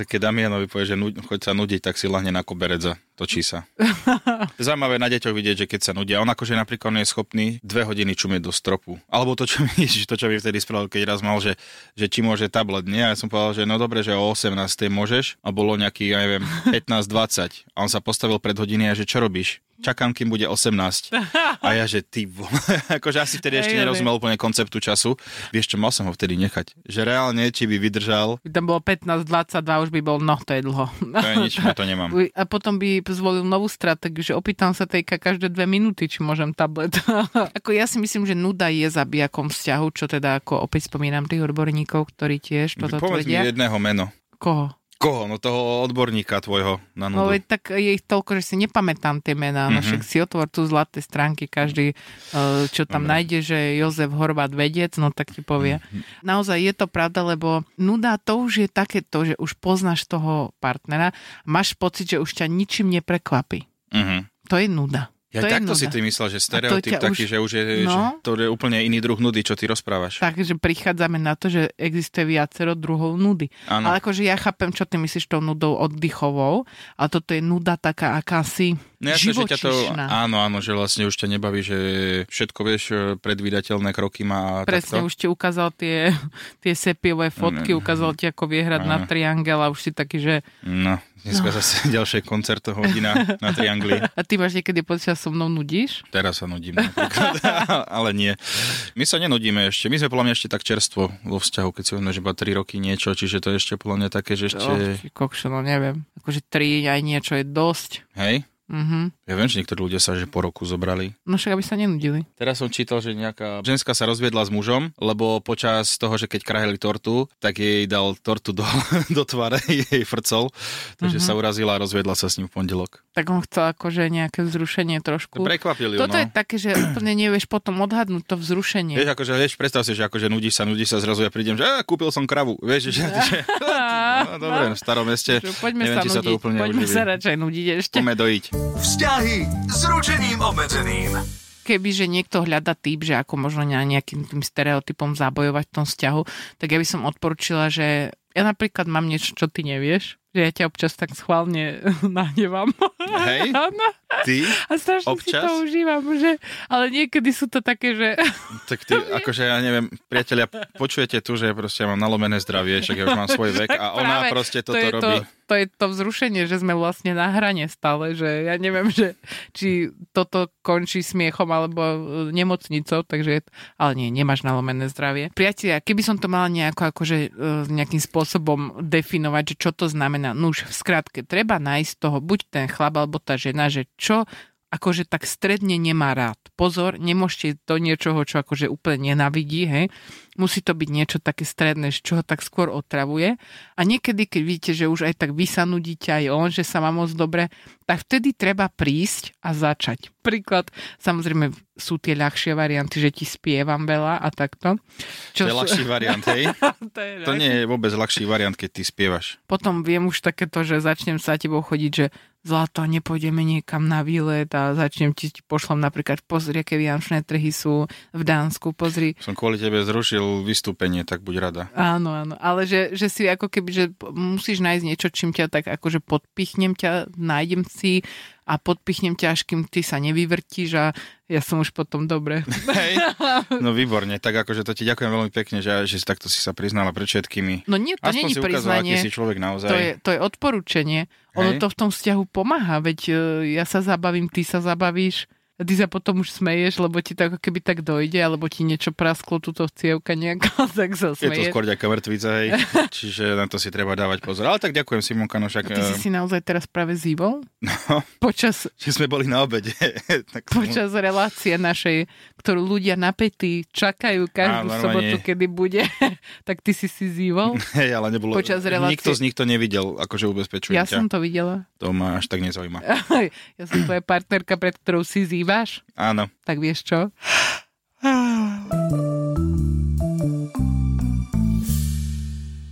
Keď 0.00 0.16
Damianovi 0.16 0.64
povie, 0.64 0.88
že 0.88 0.96
choď 0.96 1.40
sa 1.44 1.52
nudiť, 1.52 1.80
tak 1.84 2.00
si 2.00 2.08
lahne 2.08 2.32
na 2.32 2.40
koberec 2.40 2.80
a 2.88 2.94
točí 3.20 3.44
sa. 3.44 3.68
Zaujímavé 4.56 4.96
na 4.96 5.12
deťoch 5.12 5.36
vidieť, 5.36 5.56
že 5.64 5.66
keď 5.68 5.80
sa 5.84 5.92
nudia, 5.92 6.24
on 6.24 6.32
akože 6.32 6.56
napríklad 6.56 6.96
nie 6.96 7.04
je 7.04 7.12
schopný 7.12 7.46
dve 7.60 7.84
hodiny 7.84 8.16
čumieť 8.16 8.40
do 8.40 8.48
stropu. 8.48 8.96
Alebo 9.12 9.36
to, 9.36 9.44
čo 9.44 9.60
mi, 9.60 9.84
to, 10.08 10.14
čo 10.16 10.26
mi 10.32 10.40
vtedy 10.40 10.56
spravil, 10.56 10.88
keď 10.88 11.12
raz 11.12 11.20
mal, 11.20 11.36
že, 11.44 11.60
že 11.92 12.08
či 12.08 12.24
môže 12.24 12.48
tablet, 12.48 12.88
nie? 12.88 13.04
A 13.04 13.12
ja 13.12 13.16
som 13.20 13.28
povedal, 13.28 13.60
že 13.60 13.68
no 13.68 13.76
dobre, 13.76 14.00
že 14.00 14.16
o 14.16 14.32
18. 14.32 14.56
môžeš. 14.88 15.36
A 15.44 15.52
bolo 15.52 15.76
nejaký, 15.76 16.08
ja 16.08 16.24
neviem, 16.24 16.48
15-20. 16.72 17.68
A 17.76 17.84
on 17.84 17.92
sa 17.92 18.00
postavil 18.00 18.40
pred 18.40 18.56
hodiny 18.56 18.88
a 18.88 18.96
že 18.96 19.04
čo 19.04 19.20
robíš? 19.20 19.60
Čakám, 19.80 20.12
kým 20.12 20.28
bude 20.28 20.44
18. 20.46 21.12
A 21.60 21.68
ja, 21.74 21.84
že 21.84 22.04
ty, 22.04 22.28
akože 23.00 23.18
asi 23.20 23.40
vtedy 23.40 23.60
ešte 23.60 23.74
nerozumel 23.76 24.16
úplne 24.16 24.36
konceptu 24.36 24.78
času. 24.78 25.16
Vieš 25.50 25.74
čo, 25.74 25.76
mal 25.80 25.90
som 25.90 26.06
ho 26.08 26.12
vtedy 26.12 26.36
nechať. 26.36 26.76
Že 26.86 27.00
reálne, 27.04 27.44
či 27.50 27.66
by 27.66 27.76
vydržal. 27.80 28.38
Tam 28.46 28.64
bolo 28.68 28.80
15, 28.84 29.24
22, 29.26 29.84
už 29.88 29.90
by 29.90 30.00
bol, 30.04 30.18
no 30.20 30.36
to 30.40 30.52
je 30.56 30.62
dlho. 30.62 30.86
To 31.00 31.26
je 31.26 31.36
nič, 31.40 31.54
to 31.58 31.84
nemám. 31.84 32.12
A 32.36 32.44
potom 32.44 32.76
by 32.76 33.04
zvolil 33.10 33.42
novú 33.42 33.66
stratégiu, 33.66 34.22
že 34.22 34.36
opýtam 34.36 34.72
sa 34.76 34.84
tejka 34.86 35.16
každé 35.16 35.50
dve 35.52 35.66
minúty, 35.66 36.06
či 36.06 36.22
môžem 36.22 36.52
tablet. 36.52 36.94
ako 37.58 37.70
ja 37.74 37.84
si 37.88 37.98
myslím, 37.98 38.24
že 38.28 38.36
nuda 38.36 38.70
je 38.70 38.86
zabijakom 38.88 39.50
vzťahu, 39.50 39.86
čo 39.92 40.04
teda 40.06 40.40
ako 40.40 40.64
opäť 40.64 40.88
spomínam 40.88 41.26
tých 41.26 41.44
odborníkov, 41.44 42.12
ktorí 42.14 42.38
tiež 42.40 42.78
toto 42.80 43.00
Povedz 43.00 43.26
tvrdia. 43.26 43.44
mi 43.44 43.50
jedného 43.52 43.76
meno. 43.80 44.04
Koho? 44.40 44.79
Koho? 45.00 45.24
No 45.24 45.40
toho 45.40 45.80
odborníka 45.88 46.44
tvojho 46.44 46.76
na 46.92 47.08
nudu. 47.08 47.24
No 47.24 47.32
tak 47.40 47.72
je 47.72 47.96
ich 47.96 48.04
toľko, 48.04 48.36
že 48.36 48.52
si 48.52 48.54
nepamätám 48.60 49.24
tie 49.24 49.32
mená. 49.32 49.72
Mm-hmm. 49.72 49.80
No 49.80 49.80
však 49.80 50.02
si 50.04 50.20
otvor 50.20 50.44
tu 50.52 50.68
zlaté 50.68 51.00
stránky, 51.00 51.48
každý, 51.48 51.96
eh, 51.96 52.68
čo 52.68 52.84
tam 52.84 53.08
Dobre. 53.08 53.12
nájde, 53.16 53.38
že 53.40 53.58
Jozef 53.80 54.12
Horvát 54.12 54.52
vedec, 54.52 54.92
no 55.00 55.08
tak 55.08 55.32
ti 55.32 55.40
povie. 55.40 55.80
Mm-hmm. 55.80 56.20
Naozaj 56.20 56.58
je 56.60 56.72
to 56.76 56.84
pravda, 56.84 57.24
lebo 57.24 57.64
nuda 57.80 58.20
to 58.20 58.44
už 58.44 58.52
je 58.60 58.68
takéto, 58.68 59.24
že 59.24 59.34
už 59.40 59.56
poznáš 59.56 60.04
toho 60.04 60.52
partnera, 60.60 61.16
máš 61.48 61.72
pocit, 61.72 62.04
že 62.12 62.20
už 62.20 62.36
ťa 62.36 62.52
ničím 62.52 62.92
neprekvapí. 62.92 63.64
Mm-hmm. 63.96 64.20
To 64.52 64.54
je 64.60 64.68
nuda. 64.68 65.08
Ja 65.30 65.46
to 65.46 65.50
takto 65.50 65.78
si 65.78 65.86
ty 65.86 66.02
myslel, 66.02 66.26
že 66.26 66.42
stereotyp 66.42 66.98
taký, 66.98 67.22
už... 67.22 67.30
že 67.30 67.38
už 67.38 67.50
je, 67.54 67.62
no? 67.86 68.18
že 68.18 68.26
to 68.26 68.34
je 68.34 68.50
úplne 68.50 68.82
iný 68.82 68.98
druh 68.98 69.14
nudy, 69.14 69.46
čo 69.46 69.54
ty 69.54 69.70
rozprávaš. 69.70 70.18
Takže 70.18 70.58
prichádzame 70.58 71.22
na 71.22 71.38
to, 71.38 71.46
že 71.46 71.70
existuje 71.78 72.34
viacero 72.34 72.74
druhov 72.74 73.14
nudy. 73.14 73.46
Ano. 73.70 73.94
Ale 73.94 74.02
akože 74.02 74.26
ja 74.26 74.34
chápem, 74.34 74.74
čo 74.74 74.82
ty 74.90 74.98
myslíš 74.98 75.30
tou 75.30 75.38
nudou 75.38 75.78
oddychovou, 75.78 76.66
a 76.98 77.02
toto 77.06 77.30
je 77.30 77.38
nuda 77.38 77.78
taká 77.78 78.18
akási 78.18 78.74
No 79.00 79.16
jasne, 79.16 79.32
že 79.32 79.48
ťa 79.48 79.58
to, 79.64 79.72
áno, 79.96 80.44
áno, 80.44 80.60
že 80.60 80.76
vlastne 80.76 81.08
už 81.08 81.16
ťa 81.16 81.32
nebaví, 81.32 81.64
že 81.64 81.78
všetko 82.28 82.60
vieš, 82.68 82.82
predvídateľné 83.24 83.96
kroky 83.96 84.28
má. 84.28 84.68
Presne, 84.68 85.00
takto. 85.00 85.08
už 85.08 85.14
ti 85.16 85.24
ukázal 85.24 85.72
tie, 85.72 86.12
tie 86.60 86.76
sepiové 86.76 87.32
fotky, 87.32 87.72
ukázal 87.72 88.12
ti, 88.12 88.28
ako 88.28 88.52
viehrať 88.52 88.84
na 88.84 89.00
triangel 89.08 89.56
a 89.64 89.72
už 89.72 89.88
si 89.88 89.90
taký, 89.96 90.20
že... 90.20 90.34
No, 90.68 91.00
dneska 91.24 91.48
no. 91.48 91.56
zase 91.56 91.74
ďalšie 91.96 92.20
koncert 92.28 92.60
hodina 92.76 93.40
na 93.40 93.50
triangli. 93.56 94.04
A 94.04 94.20
ty 94.20 94.36
máš 94.36 94.60
niekedy 94.60 94.84
počas 94.84 95.16
so 95.16 95.32
mnou 95.32 95.48
nudíš? 95.48 96.04
Teraz 96.12 96.44
sa 96.44 96.44
nudím 96.44 96.76
ale 97.96 98.12
nie. 98.12 98.36
My 99.00 99.08
sa 99.08 99.16
nenudíme 99.16 99.72
ešte, 99.72 99.88
my 99.88 99.96
sme 99.96 100.12
podľa 100.12 100.24
mňa 100.28 100.34
ešte 100.36 100.52
tak 100.52 100.60
čerstvo 100.60 101.08
vo 101.24 101.38
vzťahu, 101.40 101.72
keď 101.72 101.84
si 101.88 101.92
že 101.96 102.20
iba 102.20 102.36
3 102.36 102.52
roky 102.60 102.76
niečo, 102.76 103.16
čiže 103.16 103.40
to 103.40 103.56
je 103.56 103.64
ešte 103.64 103.80
podľa 103.80 103.96
mňa 103.96 104.08
také, 104.12 104.36
že 104.36 104.52
ešte... 104.52 104.60
Oh, 104.68 105.08
kokšo, 105.16 105.48
no 105.48 105.64
neviem. 105.64 106.04
Akože 106.20 106.44
3 106.44 106.84
aj 106.84 107.00
niečo 107.00 107.32
je 107.40 107.48
dosť. 107.48 108.04
Hej? 108.20 108.44
Mm-hmm. 108.70 109.08
Ja 109.30 109.38
viem, 109.38 109.46
že 109.46 109.62
niektorí 109.62 109.86
ľudia 109.86 110.02
sa 110.02 110.18
že 110.18 110.26
po 110.26 110.42
roku 110.42 110.66
zobrali. 110.66 111.14
No 111.22 111.38
však, 111.38 111.54
aby 111.54 111.62
sa 111.62 111.78
nenudili. 111.78 112.26
Teraz 112.34 112.58
som 112.58 112.66
čítal, 112.66 112.98
že 112.98 113.14
nejaká 113.14 113.62
ženská 113.62 113.94
sa 113.94 114.10
rozviedla 114.10 114.42
s 114.42 114.50
mužom, 114.50 114.90
lebo 114.98 115.38
počas 115.38 115.94
toho, 116.02 116.18
že 116.18 116.26
keď 116.26 116.42
kraheli 116.42 116.82
tortu, 116.82 117.30
tak 117.38 117.62
jej 117.62 117.86
dal 117.86 118.18
tortu 118.18 118.50
do, 118.50 118.66
do 119.16 119.22
tvare, 119.22 119.62
jej 119.70 120.02
frcol, 120.02 120.50
takže 120.98 121.22
mm-hmm. 121.22 121.30
sa 121.30 121.38
urazila 121.38 121.78
a 121.78 121.82
rozviedla 121.86 122.18
sa 122.18 122.26
s 122.26 122.42
ním 122.42 122.50
v 122.50 122.58
pondelok. 122.58 123.06
Tak 123.14 123.30
on 123.30 123.38
chcel 123.46 123.70
akože 123.70 124.10
nejaké 124.10 124.42
vzrušenie 124.42 124.98
trošku. 124.98 125.46
Prekvapili 125.46 125.94
Toto 125.94 126.18
no. 126.18 126.22
je 126.22 126.26
také, 126.26 126.58
že 126.58 126.74
úplne 126.74 127.14
nevieš 127.14 127.46
potom 127.46 127.78
odhadnúť 127.86 128.26
to 128.26 128.34
vzrušenie. 128.34 128.98
Vieš, 128.98 129.14
akože, 129.14 129.32
vieš, 129.38 129.54
predstav 129.54 129.86
si, 129.86 129.94
že 129.94 130.10
akože 130.10 130.26
nudí 130.26 130.50
sa, 130.50 130.66
nudí 130.66 130.82
sa, 130.82 130.98
zrazu 130.98 131.22
ja 131.22 131.30
prídem, 131.30 131.54
že 131.54 131.62
kúpil 131.86 132.10
som 132.10 132.26
kravu. 132.26 132.58
Vieš, 132.58 132.90
že, 132.90 133.06
že, 133.30 133.38
no, 134.26 134.42
dobre, 134.42 134.74
v 134.74 134.78
starom 134.78 135.06
meste. 135.06 135.38
Poďme 135.62 135.86
neviem, 135.86 135.94
sa 135.94 136.02
nudiť, 136.02 136.18
sa 136.18 136.22
to 136.26 136.30
úplne 136.34 136.58
poďme 136.58 136.86
sa 136.90 137.02
radšej 137.06 137.34
nudiť 137.38 137.66
ešte. 137.78 137.96
Poďme 138.02 138.14
dojiť. 138.18 138.44
Vzťahy 139.20 139.68
s 139.68 139.84
ručením 139.84 140.40
obmedzeným 140.40 141.12
že 141.68 142.08
niekto 142.08 142.40
hľada 142.40 142.72
typ, 142.72 143.04
že 143.04 143.20
ako 143.20 143.36
možno 143.36 143.68
nejakým 143.68 144.24
tým 144.24 144.40
stereotypom 144.40 145.12
zabojovať 145.12 145.68
v 145.68 145.74
tom 145.76 145.84
vzťahu, 145.84 146.20
tak 146.56 146.68
ja 146.72 146.80
by 146.80 146.86
som 146.88 147.04
odporčila, 147.04 147.68
že 147.68 148.16
ja 148.16 148.42
napríklad 148.48 148.88
mám 148.88 149.04
niečo, 149.04 149.36
čo 149.36 149.44
ty 149.44 149.60
nevieš, 149.60 150.16
že 150.30 150.40
ja 150.40 150.50
ťa 150.54 150.64
občas 150.70 150.94
tak 150.94 151.10
schválne 151.12 151.82
nahnevam. 152.16 152.72
Hej? 152.96 153.52
Ty? 154.26 154.36
A 154.66 154.72
strašne 154.78 155.10
občas? 155.10 155.42
si 155.42 155.46
to 155.46 155.50
užívam, 155.68 156.02
že... 156.18 156.40
Ale 156.66 156.90
niekedy 156.90 157.30
sú 157.30 157.46
to 157.46 157.62
také, 157.62 157.94
že... 157.94 158.08
Tak 158.70 158.86
ty, 158.86 158.94
akože 158.94 159.42
ja 159.46 159.58
neviem, 159.58 159.90
priatelia, 160.06 160.46
počujete 160.78 161.18
tu, 161.22 161.34
že 161.34 161.50
proste 161.54 161.82
ja 161.82 161.90
mám 161.90 161.98
nalomené 161.98 162.38
zdravie, 162.38 162.82
však 162.82 162.96
ja 162.96 163.04
už 163.04 163.18
mám 163.18 163.30
svoj 163.30 163.50
vek 163.52 163.70
a 163.74 163.98
ona 163.98 164.30
proste 164.30 164.62
toto 164.62 164.78
to 164.78 164.88
robí. 164.94 165.16
To, 165.22 165.26
to 165.50 165.58
je 165.58 165.66
to 165.66 165.90
vzrušenie, 165.90 166.46
že 166.46 166.62
sme 166.62 166.78
vlastne 166.78 167.10
na 167.10 167.34
hrane 167.34 167.66
stále, 167.66 168.14
že 168.14 168.46
ja 168.46 168.54
neviem, 168.54 168.86
že 168.94 169.18
či 169.50 169.90
toto 170.14 170.46
končí 170.62 171.02
smiechom 171.02 171.50
alebo 171.50 171.82
e, 171.82 171.98
nemocnicou, 172.30 173.02
takže, 173.02 173.42
ale 173.74 173.92
nie, 173.98 174.14
nemáš 174.14 174.46
nalomené 174.46 174.86
zdravie. 174.86 175.34
Priatelia, 175.34 175.82
keby 175.82 176.06
som 176.06 176.22
to 176.22 176.30
mala 176.30 176.46
nejako 176.46 176.94
akože 176.94 177.18
e, 177.26 177.28
nejakým 177.66 177.98
spôsobom 177.98 178.78
definovať, 178.78 179.42
že 179.50 179.56
čo 179.58 179.70
to 179.74 179.90
znamená, 179.90 180.38
no 180.38 180.54
už 180.54 180.70
v 180.70 180.74
skratke, 180.78 181.26
treba 181.26 181.58
nájsť 181.58 181.98
toho, 181.98 182.22
buď 182.22 182.46
ten 182.46 182.66
chlap 182.70 182.94
alebo 183.02 183.18
tá 183.18 183.34
žena, 183.34 183.66
že 183.66 183.90
čo 183.98 184.30
akože 184.70 185.02
tak 185.04 185.26
stredne 185.26 185.74
nemá 185.76 186.14
rád. 186.14 186.38
Pozor, 186.54 186.96
nemôžete 186.96 187.58
do 187.66 187.76
niečoho, 187.82 188.22
čo 188.22 188.38
akože 188.38 188.70
úplne 188.70 189.12
nenavidí, 189.12 189.66
hej. 189.66 189.86
Musí 190.38 190.62
to 190.62 190.78
byť 190.78 190.88
niečo 190.88 191.18
také 191.18 191.42
stredné, 191.42 191.90
čo 191.90 192.22
ho 192.22 192.24
tak 192.24 192.40
skôr 192.40 192.70
otravuje. 192.70 193.34
A 193.74 193.80
niekedy, 193.82 194.30
keď 194.30 194.42
vidíte, 194.46 194.72
že 194.72 194.86
už 194.86 195.10
aj 195.10 195.14
tak 195.26 195.30
vy 195.34 195.44
sa 195.44 195.66
nudíte, 195.66 196.14
aj 196.14 196.26
on, 196.30 196.48
že 196.48 196.62
sa 196.62 196.78
má 196.78 196.94
moc 196.94 197.10
dobre, 197.12 197.50
tak 197.84 198.06
vtedy 198.06 198.30
treba 198.30 198.70
prísť 198.70 199.34
a 199.42 199.50
začať. 199.50 200.14
Príklad, 200.22 200.70
samozrejme 201.02 201.50
sú 201.74 201.98
tie 201.98 202.14
ľahšie 202.14 202.54
varianty, 202.54 203.02
že 203.02 203.10
ti 203.10 203.26
spievam 203.26 203.88
veľa 203.88 204.22
a 204.22 204.28
takto. 204.30 204.78
Čo 205.34 205.48
to 205.48 205.50
je 205.50 205.52
sú... 205.52 205.60
ľahší 205.64 205.82
variant, 205.88 206.24
hej? 206.30 206.54
to, 206.94 207.00
je 207.02 207.26
to 207.26 207.32
nie 207.34 207.50
je 207.50 207.64
vôbec 207.66 207.90
ľahší 207.90 208.28
variant, 208.28 208.54
keď 208.54 208.70
ty 208.70 208.82
spievaš. 208.86 209.42
Potom 209.50 209.82
viem 209.82 210.06
už 210.06 210.22
takéto, 210.22 210.62
že 210.62 210.78
začnem 210.78 211.18
sa 211.18 211.34
tebou 211.40 211.64
chodiť, 211.64 211.90
že 211.90 212.06
zlato, 212.40 212.84
nepôjdeme 212.88 213.44
niekam 213.44 213.84
na 213.84 214.00
výlet 214.00 214.48
a 214.56 214.72
začnem 214.72 215.12
ti, 215.12 215.28
ti 215.28 215.44
pošlom 215.44 215.76
napríklad, 215.76 216.24
pozri, 216.24 216.64
aké 216.64 216.80
vianočné 216.80 217.20
trhy 217.20 217.52
sú 217.52 217.84
v 218.16 218.22
Dánsku, 218.24 218.72
pozri. 218.72 219.12
Som 219.20 219.36
kvôli 219.36 219.60
tebe 219.60 219.84
zrušil 219.84 220.40
vystúpenie, 220.44 221.04
tak 221.04 221.20
buď 221.20 221.36
rada. 221.36 221.62
Áno, 221.76 222.16
áno, 222.16 222.34
ale 222.40 222.64
že, 222.64 222.96
že 222.96 223.12
si 223.12 223.28
ako 223.28 223.52
keby, 223.52 223.70
že 223.70 223.84
musíš 224.16 224.64
nájsť 224.64 224.84
niečo, 224.84 225.08
čím 225.12 225.36
ťa 225.36 225.52
tak 225.52 225.68
akože 225.68 226.00
podpichnem 226.00 226.72
ťa, 226.72 227.12
nájdem 227.20 227.68
si 227.68 228.00
a 228.50 228.58
podpichnem 228.58 229.14
ťa, 229.14 229.38
až 229.38 229.40
kým 229.46 229.62
ty 229.70 229.86
sa 229.86 230.02
nevyvrtíš 230.02 230.70
a 230.74 230.90
ja 231.30 231.38
som 231.38 231.62
už 231.62 231.70
potom 231.70 232.10
dobre. 232.10 232.42
Hej, 232.66 232.98
no 233.64 233.70
výborne, 233.70 234.18
tak 234.18 234.42
akože 234.42 234.66
to 234.66 234.74
ti 234.74 234.82
ďakujem 234.82 235.06
veľmi 235.06 235.30
pekne, 235.30 235.62
že, 235.62 235.86
že 235.86 236.02
takto 236.02 236.26
si 236.26 236.42
sa 236.42 236.50
priznala 236.50 236.90
pred 236.90 237.06
všetkými. 237.06 237.70
No 237.70 237.78
nie, 237.78 237.94
to 237.94 238.10
nie 238.10 238.26
je 238.26 238.42
priznanie. 238.42 238.98
si 238.98 239.14
človek 239.14 239.38
naozaj. 239.38 239.70
To 239.70 239.78
je, 239.78 239.90
to 240.02 240.10
je 240.10 240.18
odporúčanie. 240.18 241.06
Ono 241.38 241.62
to 241.62 241.70
v 241.70 241.78
tom 241.78 241.90
vzťahu 241.94 242.26
pomáha, 242.26 242.82
veď 242.82 242.98
e, 243.06 243.12
ja 243.54 243.62
sa 243.62 243.78
zabavím, 243.86 244.26
ty 244.26 244.42
sa 244.42 244.58
zabavíš 244.58 245.30
a 245.60 245.62
ty 245.68 245.76
sa 245.76 245.84
potom 245.84 246.24
už 246.24 246.40
smeješ, 246.40 246.80
lebo 246.80 247.04
ti 247.04 247.12
to 247.12 247.28
ako 247.28 247.36
keby 247.36 247.60
tak 247.60 247.84
dojde, 247.84 248.16
alebo 248.16 248.48
ti 248.48 248.64
niečo 248.64 248.96
prasklo 248.96 249.44
túto 249.44 249.68
cievka 249.68 250.16
nejaká, 250.16 250.56
tak 250.72 250.96
sa 250.96 251.12
smeješ. 251.12 251.20
Je 251.20 251.28
to 251.44 251.52
skôr 251.52 251.68
ďaká 251.68 251.84
mŕtvica, 251.84 252.28
hej. 252.40 252.48
Čiže 252.96 253.36
na 253.36 253.44
to 253.44 253.60
si 253.60 253.68
treba 253.68 253.92
dávať 253.92 254.24
pozor. 254.24 254.48
Ale 254.48 254.56
tak 254.56 254.72
ďakujem 254.72 255.04
Simonka, 255.04 255.36
no 255.36 255.52
však... 255.52 255.68
Ty 255.68 255.84
si 255.84 255.92
eh, 255.92 256.00
si 256.00 256.08
naozaj 256.08 256.40
teraz 256.40 256.64
práve 256.64 256.96
zývol? 256.96 257.44
No, 257.60 258.00
počas... 258.16 258.64
Že 258.80 259.04
sme 259.04 259.06
boli 259.12 259.28
na 259.28 259.44
obede. 259.44 259.76
tak 260.32 260.48
počas 260.48 260.96
som... 260.96 261.04
relácie 261.04 261.60
našej, 261.60 262.08
ktorú 262.40 262.64
ľudia 262.64 262.96
napätí 262.96 263.68
čakajú 263.68 264.32
každú 264.32 264.72
Á, 264.72 264.80
sobotu, 264.80 265.20
kedy 265.20 265.44
bude, 265.44 265.84
tak 266.48 266.64
ty 266.64 266.72
si 266.72 266.88
si 266.88 267.12
zývol? 267.12 267.60
Hej, 267.76 268.00
ale 268.00 268.08
nebolo... 268.08 268.32
Počas 268.32 268.64
relácie... 268.64 268.96
Nikto 268.96 269.12
z 269.12 269.20
nich 269.28 269.36
to 269.36 269.44
nevidel, 269.44 270.00
akože 270.00 270.24
ubezpečujem 270.24 270.80
Ja 270.80 270.88
ťa. 270.88 271.04
som 271.04 271.06
to 271.12 271.20
videla. 271.20 271.68
To 271.84 271.92
ma 271.92 272.16
až 272.16 272.32
tak 272.32 272.40
nezaujíma. 272.40 272.80
ja 273.60 273.64
som 273.68 273.84
tvoja 273.84 274.00
partnerka, 274.00 274.56
pred 274.56 274.72
ktorou 274.80 275.04
si 275.04 275.28
zýval 275.28 275.49
Díváš? 275.50 275.82
Áno. 275.98 276.30
Tak 276.46 276.62
vieš 276.62 276.86
čo? 276.86 277.10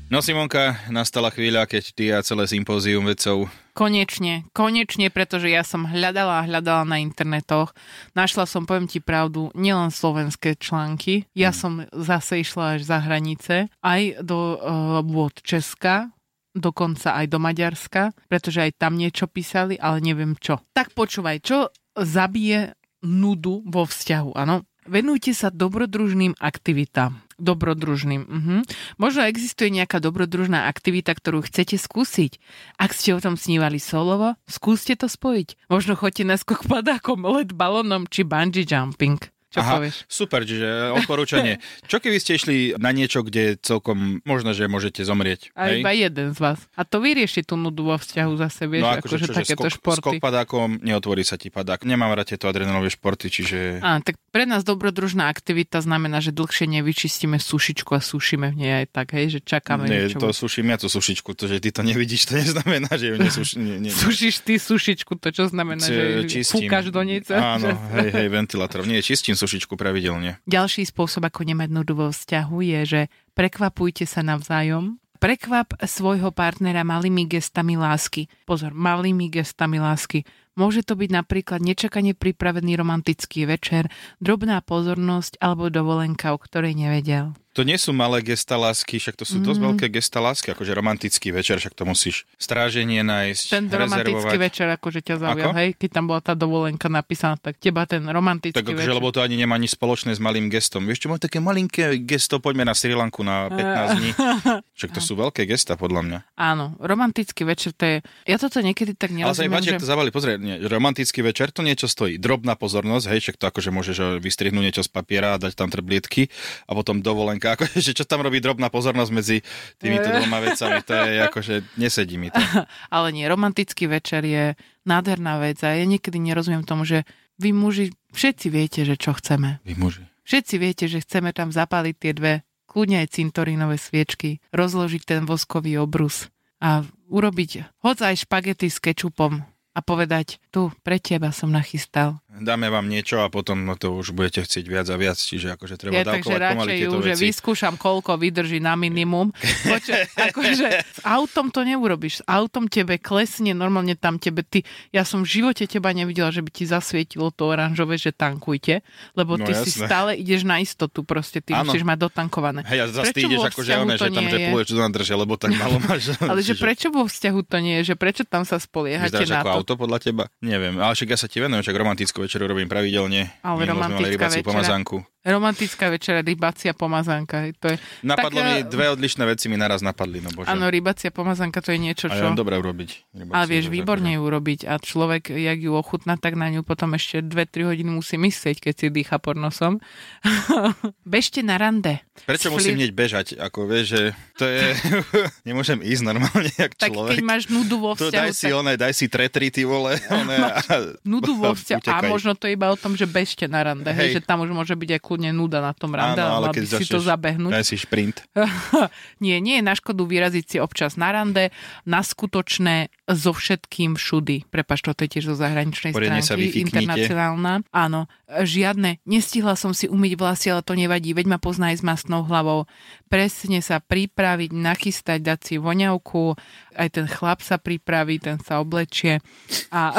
No 0.06 0.22
Simonka, 0.22 0.78
nastala 0.86 1.34
chvíľa, 1.34 1.66
keď 1.66 1.84
ty 1.90 2.14
a 2.14 2.22
celé 2.22 2.46
sympózium 2.46 3.02
vedcov... 3.02 3.50
Konečne, 3.74 4.46
konečne, 4.54 5.10
pretože 5.10 5.50
ja 5.50 5.66
som 5.66 5.90
hľadala 5.90 6.38
a 6.38 6.46
hľadala 6.46 6.86
na 6.86 7.02
internetoch. 7.02 7.74
Našla 8.14 8.46
som, 8.46 8.62
poviem 8.62 8.86
ti 8.86 9.02
pravdu, 9.02 9.50
nielen 9.58 9.90
slovenské 9.90 10.54
články. 10.54 11.26
Ja 11.34 11.50
hmm. 11.50 11.58
som 11.58 11.72
zase 11.90 12.46
išla 12.46 12.78
až 12.78 12.86
za 12.86 13.02
hranice, 13.02 13.74
aj 13.82 14.22
do 14.22 14.54
uh, 14.54 15.02
vôd 15.02 15.34
Česka, 15.42 16.14
dokonca 16.54 17.18
aj 17.18 17.26
do 17.26 17.42
Maďarska, 17.42 18.14
pretože 18.30 18.70
aj 18.70 18.78
tam 18.78 18.94
niečo 18.94 19.26
písali, 19.26 19.74
ale 19.82 19.98
neviem 19.98 20.38
čo. 20.38 20.62
Tak 20.70 20.94
počúvaj, 20.94 21.42
čo 21.42 21.74
zabije 22.02 22.74
nudu 23.02 23.62
vo 23.66 23.86
vzťahu, 23.86 24.34
áno? 24.34 24.66
Venujte 24.88 25.36
sa 25.36 25.52
dobrodružným 25.52 26.32
aktivitám. 26.40 27.20
Dobrodružným. 27.36 28.22
Uh-huh. 28.24 28.60
Možno 28.96 29.28
existuje 29.28 29.68
nejaká 29.68 30.00
dobrodružná 30.00 30.64
aktivita, 30.64 31.12
ktorú 31.12 31.44
chcete 31.44 31.76
skúsiť. 31.76 32.40
Ak 32.80 32.96
ste 32.96 33.12
o 33.12 33.20
tom 33.20 33.36
snívali 33.36 33.76
solovo, 33.78 34.40
skúste 34.48 34.96
to 34.96 35.06
spojiť. 35.06 35.68
Možno 35.68 35.92
chodte 35.92 36.24
na 36.24 36.40
skok 36.40 36.64
padákom, 36.64 37.20
let 37.28 37.52
balónom 37.52 38.08
či 38.08 38.24
bungee 38.24 38.64
jumping. 38.64 39.20
Čo 39.48 39.64
Aha, 39.64 39.80
povieš? 39.80 39.96
Super, 40.12 40.44
čiže 40.44 40.92
odporúčanie. 40.92 41.56
Čo 41.88 42.04
keby 42.04 42.20
ste 42.20 42.36
išli 42.36 42.76
na 42.76 42.92
niečo, 42.92 43.24
kde 43.24 43.56
celkom 43.56 44.20
možno, 44.28 44.52
že 44.52 44.68
môžete 44.68 45.00
zomrieť? 45.08 45.48
A 45.56 45.72
hej? 45.72 45.80
iba 45.80 45.88
jeden 45.96 46.36
z 46.36 46.38
vás. 46.38 46.60
A 46.76 46.84
to 46.84 47.00
vyrieši 47.00 47.48
tú 47.48 47.56
nudu 47.56 47.88
vo 47.88 47.96
vzťahu 47.96 48.32
zase, 48.36 48.68
vieš, 48.68 48.84
no, 48.84 48.92
akože, 49.00 49.16
akože 49.24 49.26
takéto 49.32 49.68
skok, 49.72 49.76
športy. 49.80 50.00
Skok 50.04 50.14
padákom, 50.20 50.68
neotvorí 50.84 51.24
sa 51.24 51.40
ti 51.40 51.48
padák. 51.48 51.88
Nemám 51.88 52.12
rád 52.12 52.36
tieto 52.36 52.44
adrenalové 52.44 52.92
športy, 52.92 53.32
čiže... 53.32 53.80
Á, 53.80 54.04
tak 54.04 54.20
pre 54.28 54.44
nás 54.44 54.68
dobrodružná 54.68 55.32
aktivita 55.32 55.80
znamená, 55.80 56.20
že 56.20 56.36
dlhšie 56.36 56.68
nevyčistíme 56.68 57.40
sušičku 57.40 57.96
a 57.96 58.04
sušíme 58.04 58.52
v 58.52 58.56
nej 58.60 58.72
aj 58.84 58.86
tak, 58.92 59.16
hej, 59.16 59.32
že 59.32 59.40
čakáme 59.40 59.88
Nie, 59.88 60.12
niečo. 60.12 60.20
to 60.20 60.28
suším 60.28 60.68
ja 60.68 60.76
tú 60.76 60.92
sušičku, 60.92 61.32
to, 61.32 61.48
že 61.48 61.56
ty 61.64 61.72
to 61.72 61.80
nevidíš, 61.80 62.28
to 62.28 62.36
neznamená, 62.36 62.92
že 62.92 63.06
ju 63.08 63.16
nesuš... 63.24 63.48
Nie, 63.56 63.80
nie, 63.80 63.88
Sušíš 63.88 64.44
ty 64.44 64.60
sušičku, 64.60 65.16
to 65.16 65.32
čo 65.32 65.48
znamená, 65.48 65.80
že 65.80 66.28
čistím. 66.28 66.68
fúkaš 66.68 66.92
do 66.92 67.00
nej? 67.00 67.24
Áno, 67.32 67.72
hej, 67.96 68.12
hej, 68.12 68.28
ventilátor. 68.28 68.84
Nie, 68.84 69.00
čistím 69.00 69.37
sušičku 69.38 69.78
pravidelne. 69.78 70.42
Ďalší 70.50 70.90
spôsob, 70.90 71.30
ako 71.30 71.46
nemať 71.46 71.70
nudu 71.70 71.94
vo 71.94 72.10
vzťahu 72.10 72.58
je, 72.58 72.80
že 72.82 73.00
prekvapujte 73.38 74.02
sa 74.02 74.26
navzájom, 74.26 74.98
Prekvap 75.18 75.74
svojho 75.82 76.30
partnera 76.30 76.86
malými 76.86 77.26
gestami 77.26 77.74
lásky. 77.74 78.30
Pozor, 78.46 78.70
malými 78.70 79.26
gestami 79.26 79.82
lásky. 79.82 80.22
Môže 80.54 80.86
to 80.86 80.94
byť 80.94 81.10
napríklad 81.10 81.58
nečakane 81.58 82.14
pripravený 82.14 82.78
romantický 82.78 83.42
večer, 83.42 83.90
drobná 84.22 84.62
pozornosť 84.62 85.42
alebo 85.42 85.74
dovolenka, 85.74 86.30
o 86.30 86.38
ktorej 86.38 86.78
nevedel. 86.78 87.34
To 87.58 87.66
nie 87.66 87.74
sú 87.74 87.90
malé 87.90 88.22
gesta 88.22 88.54
lásky, 88.54 89.02
však 89.02 89.18
to 89.18 89.26
sú 89.26 89.42
mm. 89.42 89.44
dosť 89.50 89.60
veľké 89.66 89.86
gesta 89.90 90.22
lásky, 90.22 90.54
akože 90.54 90.70
romantický 90.78 91.34
večer, 91.34 91.58
však 91.58 91.74
to 91.74 91.82
musíš 91.82 92.22
stráženie 92.38 93.02
nájsť, 93.02 93.46
Ten 93.50 93.66
romantický 93.66 94.38
večer, 94.38 94.70
akože 94.78 95.02
ťa 95.02 95.16
zaujal, 95.18 95.50
hej, 95.58 95.74
keď 95.74 95.90
tam 95.90 96.04
bola 96.06 96.22
tá 96.22 96.38
dovolenka 96.38 96.86
napísaná, 96.86 97.34
tak 97.34 97.58
teba 97.58 97.82
ten 97.82 98.06
romantický 98.06 98.54
tak, 98.54 98.62
akože, 98.62 98.78
večer. 98.78 98.94
lebo 98.94 99.10
to 99.10 99.26
ani 99.26 99.34
nemá 99.34 99.58
nič 99.58 99.74
spoločné 99.74 100.14
s 100.14 100.22
malým 100.22 100.46
gestom. 100.46 100.86
Vieš 100.86 101.02
čo, 101.02 101.10
také 101.18 101.42
malinké 101.42 101.98
gesto, 102.06 102.38
poďme 102.38 102.62
na 102.62 102.78
Sri 102.78 102.94
Lanku 102.94 103.26
na 103.26 103.50
15 103.50 103.98
dní. 103.98 104.10
Však 104.78 104.90
to 104.94 105.00
sú 105.02 105.18
veľké 105.18 105.42
gesta, 105.50 105.74
podľa 105.74 106.06
mňa. 106.06 106.18
Áno, 106.38 106.78
romantický 106.78 107.42
večer, 107.42 107.74
to 107.74 107.82
je... 107.90 107.96
Ja 108.22 108.38
toto 108.38 108.62
niekedy 108.62 108.94
tak 108.94 109.10
nerozumiem, 109.10 109.26
Ale 109.26 109.34
sa 109.34 109.42
mi 109.42 109.50
páči, 109.50 109.74
že... 109.74 109.82
to 109.82 109.90
zavali, 109.90 110.14
pozrieť, 110.14 110.38
nie, 110.38 110.62
romantický 110.62 111.26
večer 111.26 111.50
to 111.50 111.66
niečo 111.66 111.90
stojí. 111.90 112.22
Drobná 112.22 112.54
pozornosť, 112.54 113.04
hej, 113.10 113.18
však 113.26 113.36
to 113.42 113.50
akože 113.50 113.74
môžeš 113.74 113.96
vystrihnúť 114.22 114.62
niečo 114.62 114.82
z 114.86 114.94
papiera 114.94 115.34
a 115.34 115.42
dať 115.42 115.58
tam 115.58 115.66
trblietky 115.74 116.30
a 116.70 116.78
potom 116.78 117.02
dovolenka, 117.02 117.47
akože 117.54 117.92
čo 117.98 118.04
tam 118.04 118.24
robí 118.24 118.42
drobná 118.42 118.68
pozornosť 118.68 119.10
medzi 119.14 119.38
týmito 119.78 120.08
dvoma 120.08 120.42
vecami. 120.42 120.80
To 120.84 120.92
je 120.92 121.18
akože, 121.28 121.54
nesedí 121.80 122.16
mi 122.20 122.28
to. 122.28 122.40
Ale 122.94 123.14
nie, 123.14 123.24
romantický 123.30 123.88
večer 123.88 124.26
je 124.26 124.56
nádherná 124.84 125.38
vec 125.40 125.60
a 125.64 125.72
ja 125.76 125.84
niekedy 125.84 126.18
nerozumiem 126.20 126.64
tomu, 126.64 126.84
že 126.84 127.04
vy 127.38 127.54
muži 127.54 127.94
všetci 128.12 128.46
viete, 128.50 128.80
že 128.82 128.98
čo 128.98 129.14
chceme. 129.14 129.62
Vy 129.62 129.78
muži. 129.78 130.02
Všetci 130.26 130.54
viete, 130.60 130.84
že 130.90 131.00
chceme 131.00 131.32
tam 131.32 131.54
zapaliť 131.54 131.96
tie 131.96 132.12
dve 132.12 132.32
kľudne 132.68 133.00
aj 133.00 133.16
cintorínové 133.16 133.80
sviečky, 133.80 134.44
rozložiť 134.52 135.02
ten 135.08 135.22
voskový 135.24 135.80
obrus 135.80 136.28
a 136.60 136.84
urobiť 137.08 137.80
hoď 137.80 138.12
aj 138.12 138.28
špagety 138.28 138.68
s 138.68 138.76
kečupom 138.82 139.40
a 139.72 139.80
povedať, 139.80 140.42
tu, 140.58 140.74
pre 140.82 140.98
teba 140.98 141.30
som 141.30 141.54
nachystal 141.54 142.18
dáme 142.42 142.70
vám 142.70 142.86
niečo 142.86 143.22
a 143.22 143.28
potom 143.28 143.66
no 143.66 143.74
to 143.74 143.94
už 143.94 144.14
budete 144.14 144.46
chcieť 144.46 144.64
viac 144.66 144.86
a 144.88 144.96
viac, 144.98 145.18
čiže 145.18 145.54
akože 145.58 145.74
treba 145.78 146.02
ja, 146.02 146.06
dávkovať 146.06 146.40
pomaly 146.54 146.72
tieto 146.78 146.98
ju, 146.98 147.02
veci. 147.02 147.08
že 147.08 147.14
vyskúšam, 147.30 147.74
koľko 147.76 148.18
vydrží 148.18 148.58
na 148.62 148.78
minimum. 148.78 149.34
Poče, 149.70 150.14
akože 150.14 150.66
s 150.82 151.00
autom 151.02 151.50
to 151.50 151.66
neurobiš. 151.66 152.22
S 152.22 152.24
autom 152.24 152.70
tebe 152.70 152.96
klesne, 152.98 153.52
normálne 153.52 153.98
tam 153.98 154.20
tebe, 154.20 154.46
ty, 154.46 154.62
ja 154.94 155.02
som 155.02 155.26
v 155.26 155.40
živote 155.40 155.66
teba 155.66 155.90
nevidela, 155.90 156.30
že 156.30 156.42
by 156.42 156.50
ti 156.50 156.64
zasvietilo 156.64 157.30
to 157.34 157.50
oranžové, 157.50 157.98
že 157.98 158.14
tankujte, 158.14 158.80
lebo 159.18 159.36
ty 159.36 159.52
no, 159.52 159.62
si 159.62 159.70
stále 159.74 160.14
ideš 160.18 160.46
na 160.46 160.62
istotu, 160.62 161.02
proste 161.02 161.42
ty 161.42 161.54
ano. 161.54 161.70
musíš 161.70 161.82
mať 161.82 161.98
dotankované. 162.08 162.62
Hej, 162.66 162.80
a 162.80 162.86
zase 163.02 163.12
ty 163.14 163.26
ideš 163.26 163.50
akože 163.50 163.70
one, 163.82 163.94
že 163.98 164.08
tam 164.10 164.26
že 164.28 164.74
to 164.74 164.80
nadržia, 164.80 165.16
lebo 165.18 165.34
tak 165.40 165.54
malo 165.58 165.80
máš. 165.82 166.14
Ale 166.30 166.40
že 166.44 166.54
prečo 166.54 166.92
vo 166.92 167.08
vzťahu 167.08 167.40
to 167.46 167.56
nie 167.58 167.74
je, 167.82 167.94
že 167.94 167.96
prečo 167.98 168.22
tam 168.28 168.44
sa 168.44 168.60
spoliehate 168.60 169.24
na 169.26 169.42
to? 169.42 169.50
auto 169.50 169.74
podľa 169.74 169.98
teba? 170.02 170.24
Neviem, 170.48 170.80
ale 170.80 170.96
však 170.96 171.12
ja 171.12 171.18
sa 171.20 171.28
ti 171.28 171.44
venujem, 171.44 171.60
však 171.60 171.76
romantickú 171.76 172.24
večeru 172.24 172.48
robím 172.48 172.72
pravidelne. 172.72 173.28
Ale 173.44 173.68
romantická 173.68 174.32
večera. 174.32 174.48
pomazánku. 174.48 175.04
Romantická 175.28 175.92
večera, 175.92 176.24
rybacia 176.24 176.72
pomazánka. 176.72 177.52
To 177.60 177.74
je 177.74 177.76
Napadlo 178.00 178.40
taká... 178.40 178.48
mi 178.48 178.54
dve 178.64 178.86
odlišné 178.96 179.28
veci 179.28 179.52
mi 179.52 179.60
naraz 179.60 179.84
napadli. 179.84 180.24
No 180.24 180.32
bože. 180.32 180.48
Áno, 180.48 180.72
rybacia 180.72 181.12
pomazánka 181.12 181.60
to 181.60 181.76
je 181.76 181.78
niečo, 181.82 182.08
čo... 182.08 182.16
A 182.16 182.32
dobre 182.32 182.56
urobiť. 182.56 183.12
Rybaciu, 183.12 183.36
Ale 183.36 183.44
vieš, 183.44 183.68
výborne 183.68 184.16
ju 184.16 184.24
urobiť 184.24 184.64
a 184.64 184.80
človek, 184.80 185.28
jak 185.28 185.58
ju 185.60 185.76
ochutná, 185.76 186.16
tak 186.16 186.32
na 186.32 186.48
ňu 186.48 186.64
potom 186.64 186.96
ešte 186.96 187.20
2-3 187.20 187.68
hodiny 187.68 187.90
musí 187.92 188.16
myslieť, 188.16 188.56
keď 188.56 188.74
si 188.78 188.86
dýcha 188.88 189.20
pornosom. 189.20 189.84
Bežte 191.04 191.44
na 191.44 191.60
rande. 191.60 192.00
Prečo 192.24 192.48
Sfli... 192.48 192.56
musím 192.56 192.74
hneď 192.80 192.92
bežať? 192.96 193.26
Ako 193.36 193.68
vieš, 193.68 193.84
že 193.92 194.02
to 194.40 194.48
je... 194.48 194.64
Nemôžem 195.50 195.84
ísť 195.84 196.02
normálne, 196.08 196.48
jak 196.56 196.72
tak 196.78 196.94
človek. 196.94 197.20
keď 197.20 197.24
máš 197.26 197.52
nudu 197.52 197.76
vo 197.76 197.92
vzťahu... 197.92 198.10
To 198.10 198.16
daj 198.16 198.32
si 198.32 198.48
tak... 198.48 198.56
one, 198.56 198.72
daj 198.80 198.92
si 198.96 199.06
tretry, 199.12 199.52
ty 199.52 199.68
vole. 199.68 199.98
One, 200.28 200.52
a... 200.52 200.60
nudu 201.02 201.32
vo 201.40 201.56
vzťahu. 201.56 201.88
A 201.88 202.04
možno 202.04 202.36
to 202.36 202.44
je 202.44 202.54
iba 202.54 202.68
o 202.68 202.76
tom, 202.76 202.92
že 202.94 203.08
bežte 203.08 203.48
na 203.48 203.64
rande. 203.64 203.88
Hej. 203.88 203.96
Hej, 203.96 204.08
že 204.18 204.20
tam 204.24 204.44
už 204.44 204.52
môže 204.52 204.76
byť 204.76 204.90
aj 204.98 205.00
kľudne 205.00 205.30
nuda 205.32 205.64
na 205.64 205.72
tom 205.72 205.96
rande, 205.96 206.20
Áno, 206.20 206.44
ale 206.44 206.46
keď 206.52 206.80
si 206.80 206.84
to 206.84 207.00
zabehnúť. 207.00 207.52
Si 207.64 207.80
šprint. 207.80 208.24
nie, 209.24 209.40
nie 209.40 209.60
je 209.60 209.64
na 209.64 209.74
škodu 209.74 210.04
vyraziť 210.04 210.44
si 210.44 210.56
občas 210.60 211.00
na 211.00 211.10
rande, 211.10 211.50
na 211.88 212.04
skutočné 212.04 212.92
so 213.08 213.32
všetkým 213.32 213.96
všudy. 213.96 214.52
Prepač, 214.52 214.84
to 214.84 214.92
je 214.92 215.08
tiež 215.08 215.32
zo 215.32 215.36
zahraničnej 215.40 215.96
Poriadne 215.96 216.20
stránky, 216.20 216.60
internacionálna. 216.60 217.64
Áno, 217.72 218.04
žiadne, 218.28 219.00
nestihla 219.08 219.56
som 219.56 219.72
si 219.72 219.88
umyť 219.88 220.12
vlasy, 220.20 220.46
ale 220.52 220.60
to 220.60 220.76
nevadí, 220.76 221.16
veď 221.16 221.26
ma 221.32 221.38
pozná 221.40 221.72
aj 221.72 221.80
s 221.80 221.84
masnou 221.84 222.28
hlavou. 222.28 222.68
Presne 223.08 223.64
sa 223.64 223.80
pripraviť, 223.80 224.52
nachystať, 224.52 225.24
dať 225.24 225.38
si 225.40 225.54
voňavku, 225.56 226.36
aj 226.76 226.88
ten 226.92 227.06
chlap 227.08 227.40
sa 227.40 227.56
pripraví, 227.56 228.20
ten 228.20 228.36
sa 228.44 228.60
oblečie. 228.60 229.24
A, 229.72 229.96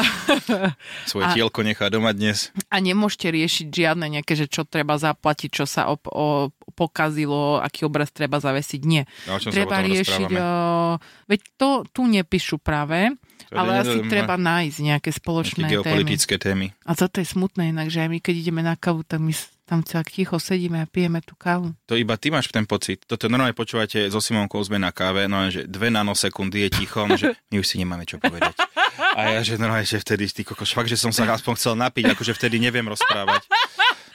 Svoje 1.10 1.25
a, 1.25 1.34
tielko 1.34 1.66
nechá 1.66 1.89
doma 1.89 2.13
dnes. 2.13 2.54
A 2.70 2.78
nemôžete 2.78 3.34
riešiť 3.34 3.68
žiadne 3.74 4.06
nejaké, 4.06 4.38
že 4.38 4.46
čo 4.46 4.70
treba 4.70 5.01
zaplatiť, 5.01 5.50
čo 5.50 5.66
sa 5.66 5.89
op, 5.89 6.06
o, 6.06 6.54
pokazilo, 6.71 7.59
aký 7.59 7.85
obraz 7.85 8.09
treba 8.09 8.41
zavesiť. 8.41 8.81
Nie. 8.85 9.03
No, 9.29 9.38
treba 9.38 9.81
riešiť... 9.83 10.29
O, 10.31 10.97
veď 11.29 11.39
to 11.59 11.69
tu 11.89 12.05
nepíšu 12.07 12.57
práve, 12.61 13.13
ale 13.49 13.71
asi 13.81 13.97
treba 14.05 14.38
nájsť 14.38 14.77
nejaké 14.77 15.09
spoločné 15.09 15.65
geopolitické 15.69 16.38
témy. 16.38 16.73
témy. 16.73 16.85
A 16.85 16.93
toto 16.93 17.17
je 17.21 17.27
smutné 17.27 17.73
inak, 17.73 17.89
že 17.89 18.05
aj 18.05 18.09
my 18.09 18.19
keď 18.21 18.35
ideme 18.38 18.61
na 18.61 18.77
kavu, 18.77 19.01
tak 19.01 19.21
my 19.21 19.33
tam 19.69 19.85
celak 19.85 20.09
ticho 20.09 20.41
sedíme 20.41 20.81
a 20.81 20.89
pijeme 20.89 21.21
tú 21.21 21.38
kávu. 21.38 21.77
To 21.85 21.93
iba 21.93 22.17
ty 22.17 22.33
máš 22.33 22.49
ten 22.49 22.65
pocit. 22.65 23.05
Toto 23.05 23.29
normálne 23.29 23.53
počúvate 23.53 24.09
so 24.09 24.17
Simonkou 24.17 24.57
sme 24.65 24.81
na 24.81 24.89
káve, 24.89 25.29
no 25.29 25.45
že 25.53 25.69
dve 25.69 25.93
nanosekundy 25.93 26.65
je 26.65 26.69
ticho, 26.73 27.05
no, 27.05 27.13
že 27.13 27.38
my 27.53 27.61
už 27.61 27.67
si 27.69 27.77
nemáme 27.77 28.01
čo 28.09 28.17
povedať. 28.17 28.57
A 29.13 29.38
ja, 29.38 29.45
že 29.45 29.61
normálne, 29.61 29.85
že 29.85 30.01
vtedy, 30.01 30.25
ty 30.33 30.41
kokos, 30.41 30.73
fakt, 30.73 30.89
že 30.89 30.97
som 30.97 31.13
sa 31.13 31.29
aspoň 31.29 31.53
chcel 31.53 31.73
napiť, 31.77 32.17
akože 32.17 32.33
vtedy 32.33 32.57
neviem 32.57 32.85
rozprávať. 32.89 33.45